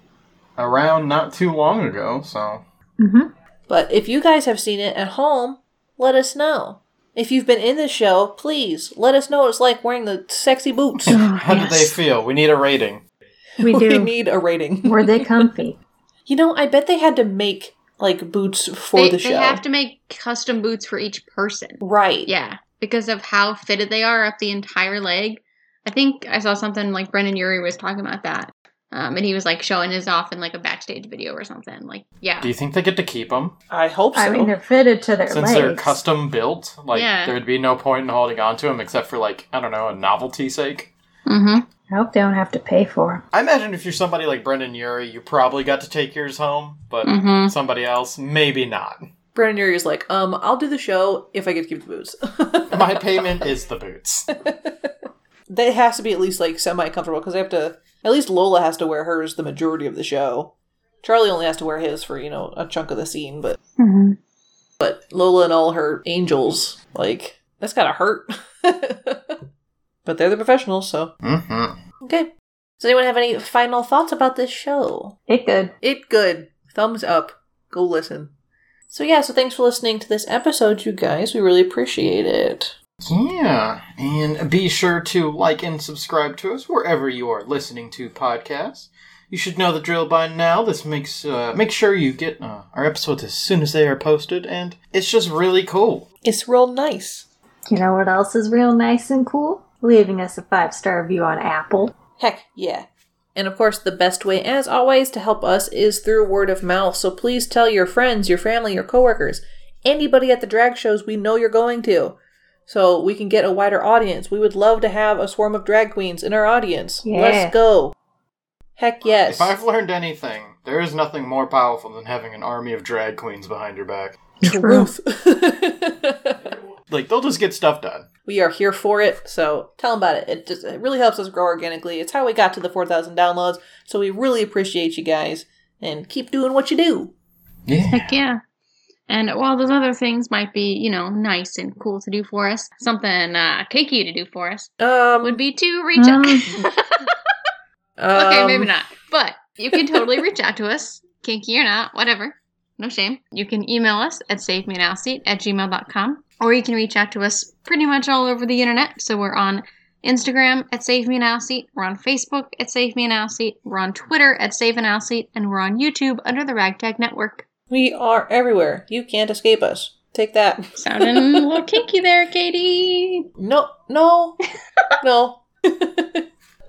around 0.58 1.08
not 1.08 1.32
too 1.32 1.52
long 1.52 1.84
ago, 1.84 2.20
so. 2.22 2.64
Mm-hmm. 3.00 3.28
But 3.68 3.92
if 3.92 4.08
you 4.08 4.20
guys 4.20 4.46
have 4.46 4.58
seen 4.60 4.80
it 4.80 4.96
at 4.96 5.08
home, 5.08 5.58
let 5.96 6.14
us 6.14 6.34
know. 6.34 6.80
If 7.14 7.32
you've 7.32 7.46
been 7.46 7.60
in 7.60 7.76
the 7.76 7.88
show, 7.88 8.28
please 8.28 8.92
let 8.96 9.14
us 9.14 9.30
know 9.30 9.40
what 9.40 9.48
it's 9.48 9.60
like 9.60 9.82
wearing 9.82 10.04
the 10.04 10.24
sexy 10.28 10.72
boots. 10.72 11.06
How 11.08 11.54
did 11.54 11.70
they 11.70 11.84
feel? 11.84 12.24
We 12.24 12.34
need 12.34 12.50
a 12.50 12.56
rating. 12.56 13.02
We 13.58 13.72
do. 13.78 13.88
We 13.88 13.98
need 13.98 14.28
a 14.28 14.38
rating. 14.38 14.88
Were 14.88 15.04
they 15.04 15.24
comfy? 15.24 15.78
You 16.26 16.36
know, 16.36 16.54
I 16.54 16.66
bet 16.66 16.86
they 16.86 16.98
had 16.98 17.16
to 17.16 17.24
make 17.24 17.74
like 17.98 18.30
boots 18.30 18.68
for 18.76 19.00
they, 19.00 19.10
the 19.12 19.18
show. 19.18 19.30
they 19.30 19.36
have 19.36 19.62
to 19.62 19.70
make 19.70 20.02
custom 20.10 20.60
boots 20.60 20.84
for 20.84 20.98
each 20.98 21.26
person. 21.28 21.70
right. 21.80 22.28
Yeah, 22.28 22.58
because 22.80 23.08
of 23.08 23.22
how 23.22 23.54
fitted 23.54 23.88
they 23.88 24.02
are 24.02 24.26
up 24.26 24.38
the 24.38 24.50
entire 24.50 25.00
leg. 25.00 25.40
I 25.86 25.90
think 25.90 26.26
I 26.28 26.40
saw 26.40 26.52
something 26.52 26.92
like 26.92 27.10
Brendon 27.10 27.34
Urie 27.34 27.62
was 27.62 27.78
talking 27.78 28.00
about 28.00 28.24
that. 28.24 28.52
Um, 28.90 29.16
and 29.16 29.24
he 29.26 29.34
was 29.34 29.44
like 29.44 29.62
showing 29.62 29.90
his 29.90 30.08
off 30.08 30.32
in 30.32 30.40
like 30.40 30.54
a 30.54 30.58
backstage 30.58 31.06
video 31.10 31.34
or 31.34 31.44
something. 31.44 31.82
Like, 31.86 32.06
yeah. 32.20 32.40
Do 32.40 32.48
you 32.48 32.54
think 32.54 32.72
they 32.74 32.80
get 32.80 32.96
to 32.96 33.02
keep 33.02 33.28
them? 33.28 33.52
I 33.70 33.88
hope 33.88 34.14
so. 34.14 34.20
I 34.22 34.30
mean, 34.30 34.46
they're 34.46 34.58
fitted 34.58 35.02
to 35.02 35.16
their 35.16 35.26
Since 35.28 35.48
legs. 35.48 35.52
they're 35.58 35.74
custom 35.76 36.30
built? 36.30 36.74
Like, 36.84 37.02
Yeah. 37.02 37.26
there 37.26 37.34
would 37.34 37.44
be 37.44 37.58
no 37.58 37.76
point 37.76 38.04
in 38.04 38.08
holding 38.08 38.40
on 38.40 38.56
to 38.56 38.66
them 38.66 38.80
except 38.80 39.06
for, 39.08 39.18
like, 39.18 39.46
I 39.52 39.60
don't 39.60 39.72
know, 39.72 39.88
a 39.88 39.94
novelty 39.94 40.48
sake. 40.48 40.94
Mm-hmm. 41.26 41.68
I 41.92 41.96
hope 41.96 42.12
they 42.14 42.20
don't 42.20 42.32
have 42.34 42.50
to 42.52 42.58
pay 42.58 42.86
for 42.86 43.14
'em. 43.14 43.22
I 43.32 43.40
imagine 43.40 43.74
if 43.74 43.84
you're 43.84 43.92
somebody 43.92 44.24
like 44.24 44.42
Brendon 44.44 44.74
Urie, 44.74 45.10
you 45.10 45.20
probably 45.20 45.64
got 45.64 45.82
to 45.82 45.90
take 45.90 46.14
yours 46.14 46.38
home, 46.38 46.78
but 46.88 47.06
Mm-hmm. 47.06 47.48
somebody 47.48 47.84
else, 47.84 48.16
maybe 48.16 48.64
not. 48.64 49.02
Brendon 49.34 49.58
Urie 49.58 49.74
is 49.76 49.84
like, 49.86 50.04
um, 50.10 50.34
I'll 50.42 50.56
do 50.56 50.68
the 50.68 50.78
show 50.78 51.28
if 51.34 51.46
I 51.46 51.52
get 51.52 51.62
to 51.64 51.68
keep 51.68 51.82
the 51.82 51.86
boots. 51.86 52.16
My 52.78 52.94
payment 53.00 53.44
is 53.44 53.66
the 53.66 53.76
boots. 53.76 54.24
That 55.50 55.72
has 55.74 55.96
to 55.96 56.02
be 56.02 56.12
at 56.12 56.20
least 56.20 56.40
like 56.40 56.58
semi 56.58 56.88
comfortable 56.88 57.20
because 57.20 57.34
I 57.34 57.38
have 57.38 57.48
to. 57.50 57.78
At 58.04 58.12
least 58.12 58.30
Lola 58.30 58.60
has 58.60 58.76
to 58.78 58.86
wear 58.86 59.04
hers 59.04 59.34
the 59.34 59.42
majority 59.42 59.86
of 59.86 59.96
the 59.96 60.04
show. 60.04 60.54
Charlie 61.02 61.30
only 61.30 61.46
has 61.46 61.56
to 61.58 61.64
wear 61.64 61.78
his 61.78 62.02
for, 62.04 62.18
you 62.18 62.30
know, 62.30 62.52
a 62.56 62.66
chunk 62.66 62.90
of 62.90 62.96
the 62.96 63.06
scene, 63.06 63.40
but 63.40 63.58
hmm 63.76 64.12
but 64.78 65.04
Lola 65.12 65.44
and 65.44 65.52
all 65.52 65.72
her 65.72 66.02
angels, 66.06 66.84
like, 66.94 67.40
that's 67.58 67.72
gotta 67.72 67.92
hurt. 67.92 68.32
but 68.62 70.16
they're 70.16 70.30
the 70.30 70.36
professionals, 70.36 70.88
so. 70.88 71.14
Mm-hmm. 71.22 72.04
Okay. 72.04 72.32
Does 72.78 72.84
anyone 72.84 73.04
have 73.04 73.16
any 73.16 73.38
final 73.40 73.82
thoughts 73.82 74.12
about 74.12 74.36
this 74.36 74.50
show? 74.50 75.18
It 75.26 75.46
good. 75.46 75.72
It 75.82 76.08
good. 76.08 76.50
Thumbs 76.74 77.02
up. 77.02 77.32
Go 77.70 77.82
listen. 77.82 78.30
So 78.86 79.02
yeah, 79.02 79.20
so 79.20 79.34
thanks 79.34 79.56
for 79.56 79.64
listening 79.64 79.98
to 79.98 80.08
this 80.08 80.26
episode, 80.28 80.84
you 80.84 80.92
guys. 80.92 81.34
We 81.34 81.40
really 81.40 81.60
appreciate 81.60 82.24
it. 82.24 82.76
Yeah, 83.10 83.80
and 83.96 84.50
be 84.50 84.68
sure 84.68 85.00
to 85.00 85.30
like 85.30 85.62
and 85.62 85.80
subscribe 85.80 86.36
to 86.38 86.52
us 86.52 86.68
wherever 86.68 87.08
you 87.08 87.30
are 87.30 87.44
listening 87.44 87.90
to 87.92 88.10
podcasts. 88.10 88.88
You 89.30 89.38
should 89.38 89.56
know 89.56 89.72
the 89.72 89.80
drill 89.80 90.06
by 90.06 90.26
now. 90.26 90.64
This 90.64 90.84
makes 90.84 91.24
uh, 91.24 91.52
make 91.54 91.70
sure 91.70 91.94
you 91.94 92.12
get 92.12 92.42
uh, 92.42 92.62
our 92.74 92.84
episodes 92.84 93.22
as 93.22 93.34
soon 93.34 93.62
as 93.62 93.72
they 93.72 93.86
are 93.86 93.96
posted, 93.96 94.46
and 94.46 94.76
it's 94.92 95.10
just 95.10 95.30
really 95.30 95.62
cool. 95.62 96.10
It's 96.24 96.48
real 96.48 96.66
nice. 96.66 97.26
You 97.70 97.78
know 97.78 97.94
what 97.94 98.08
else 98.08 98.34
is 98.34 98.50
real 98.50 98.74
nice 98.74 99.10
and 99.10 99.24
cool? 99.24 99.64
Leaving 99.80 100.20
us 100.20 100.36
a 100.36 100.42
five 100.42 100.74
star 100.74 101.02
review 101.02 101.22
on 101.22 101.38
Apple. 101.38 101.94
Heck 102.20 102.46
yeah. 102.56 102.86
And 103.36 103.46
of 103.46 103.56
course, 103.56 103.78
the 103.78 103.92
best 103.92 104.24
way, 104.24 104.42
as 104.42 104.66
always, 104.66 105.10
to 105.10 105.20
help 105.20 105.44
us 105.44 105.68
is 105.68 106.00
through 106.00 106.26
word 106.26 106.50
of 106.50 106.64
mouth. 106.64 106.96
So 106.96 107.12
please 107.12 107.46
tell 107.46 107.70
your 107.70 107.86
friends, 107.86 108.28
your 108.28 108.38
family, 108.38 108.74
your 108.74 108.82
coworkers, 108.82 109.42
anybody 109.84 110.32
at 110.32 110.40
the 110.40 110.48
drag 110.48 110.76
shows 110.76 111.06
we 111.06 111.16
know 111.16 111.36
you're 111.36 111.48
going 111.48 111.82
to. 111.82 112.16
So 112.68 113.00
we 113.00 113.14
can 113.14 113.30
get 113.30 113.46
a 113.46 113.50
wider 113.50 113.82
audience. 113.82 114.30
We 114.30 114.38
would 114.38 114.54
love 114.54 114.82
to 114.82 114.90
have 114.90 115.18
a 115.18 115.26
swarm 115.26 115.54
of 115.54 115.64
drag 115.64 115.90
queens 115.90 116.22
in 116.22 116.34
our 116.34 116.44
audience. 116.44 117.00
Yeah. 117.02 117.22
Let's 117.22 117.52
go. 117.52 117.94
Heck 118.74 119.06
yes. 119.06 119.36
If 119.36 119.40
I've 119.40 119.62
learned 119.62 119.90
anything, 119.90 120.42
there 120.66 120.78
is 120.78 120.94
nothing 120.94 121.26
more 121.26 121.46
powerful 121.46 121.90
than 121.94 122.04
having 122.04 122.34
an 122.34 122.42
army 122.42 122.74
of 122.74 122.84
drag 122.84 123.16
queens 123.16 123.48
behind 123.48 123.78
your 123.78 123.86
back. 123.86 124.18
Truth. 124.44 125.00
Like 126.90 127.08
they'll 127.08 127.20
just 127.20 127.40
get 127.40 127.52
stuff 127.52 127.82
done. 127.82 128.08
we 128.24 128.40
are 128.40 128.48
here 128.48 128.72
for 128.72 129.00
it. 129.00 129.28
So 129.28 129.70
tell 129.76 129.90
them 129.90 129.98
about 129.98 130.16
it. 130.16 130.28
It 130.28 130.46
just 130.46 130.64
it 130.64 130.80
really 130.80 130.98
helps 130.98 131.18
us 131.18 131.28
grow 131.28 131.44
organically. 131.44 132.00
It's 132.00 132.12
how 132.12 132.24
we 132.24 132.32
got 132.32 132.54
to 132.54 132.60
the 132.60 132.70
4,000 132.70 133.16
downloads. 133.16 133.58
So 133.84 133.98
we 133.98 134.10
really 134.10 134.42
appreciate 134.42 134.96
you 134.96 135.04
guys 135.04 135.44
and 135.80 136.08
keep 136.08 136.30
doing 136.30 136.54
what 136.54 136.70
you 136.70 136.76
do. 136.76 137.14
Yeah. 137.66 137.80
Heck 137.80 138.12
yeah. 138.12 138.38
And 139.08 139.30
while 139.34 139.56
those 139.56 139.70
other 139.70 139.94
things 139.94 140.30
might 140.30 140.52
be, 140.52 140.74
you 140.74 140.90
know, 140.90 141.08
nice 141.08 141.56
and 141.56 141.76
cool 141.78 142.00
to 142.00 142.10
do 142.10 142.24
for 142.24 142.48
us, 142.48 142.68
something 142.80 143.34
uh, 143.34 143.64
kinky 143.70 144.04
to 144.04 144.12
do 144.12 144.26
for 144.30 144.50
us 144.50 144.68
Um, 144.78 145.22
would 145.22 145.38
be 145.38 145.52
to 145.54 145.82
reach 145.86 146.06
out. 146.06 146.26
okay, 147.98 148.40
um, 148.40 148.46
maybe 148.46 148.66
not. 148.66 148.84
But 149.10 149.34
you 149.56 149.70
can 149.70 149.86
totally 149.86 150.20
reach 150.20 150.40
out 150.40 150.56
to 150.58 150.66
us, 150.66 151.00
kinky 151.22 151.58
or 151.58 151.64
not, 151.64 151.94
whatever. 151.94 152.34
No 152.78 152.88
shame. 152.88 153.18
You 153.32 153.46
can 153.46 153.68
email 153.68 153.96
us 153.96 154.20
at 154.28 154.38
savemeanaisleseat 154.38 155.22
at 155.26 155.40
gmail.com, 155.40 156.22
or 156.40 156.52
you 156.52 156.62
can 156.62 156.74
reach 156.74 156.94
out 156.96 157.10
to 157.12 157.20
us 157.22 157.52
pretty 157.64 157.86
much 157.86 158.08
all 158.08 158.26
over 158.26 158.46
the 158.46 158.60
internet. 158.60 159.00
So 159.00 159.16
we're 159.16 159.34
on 159.34 159.62
Instagram 160.04 160.64
at 160.70 160.84
Save 160.84 161.08
Me 161.08 161.16
an 161.16 161.24
Aisle 161.24 161.40
Seat, 161.40 161.68
we're 161.74 161.82
on 161.84 161.96
Facebook 161.98 162.50
at 162.60 162.70
Save 162.70 162.94
Me 162.94 163.04
an 163.04 163.10
Aisle 163.10 163.28
Seat, 163.28 163.56
we're 163.64 163.78
on 163.78 163.92
Twitter 163.92 164.36
at 164.36 164.54
Save 164.54 164.76
an 164.76 164.84
Aisle 164.84 165.00
Seat, 165.00 165.28
and 165.34 165.50
we're 165.50 165.58
on 165.58 165.80
YouTube 165.80 166.20
under 166.24 166.44
the 166.44 166.54
Ragtag 166.54 167.00
Network. 167.00 167.47
We 167.70 167.92
are 167.92 168.26
everywhere. 168.30 168.86
You 168.88 169.04
can't 169.04 169.30
escape 169.30 169.62
us. 169.62 169.96
Take 170.12 170.34
that. 170.34 170.64
Sounding 170.76 171.16
a 171.16 171.20
little 171.20 171.62
kinky 171.62 172.00
there, 172.00 172.26
Katie. 172.26 173.30
No, 173.36 173.68
no, 173.88 174.36
no. 175.04 175.42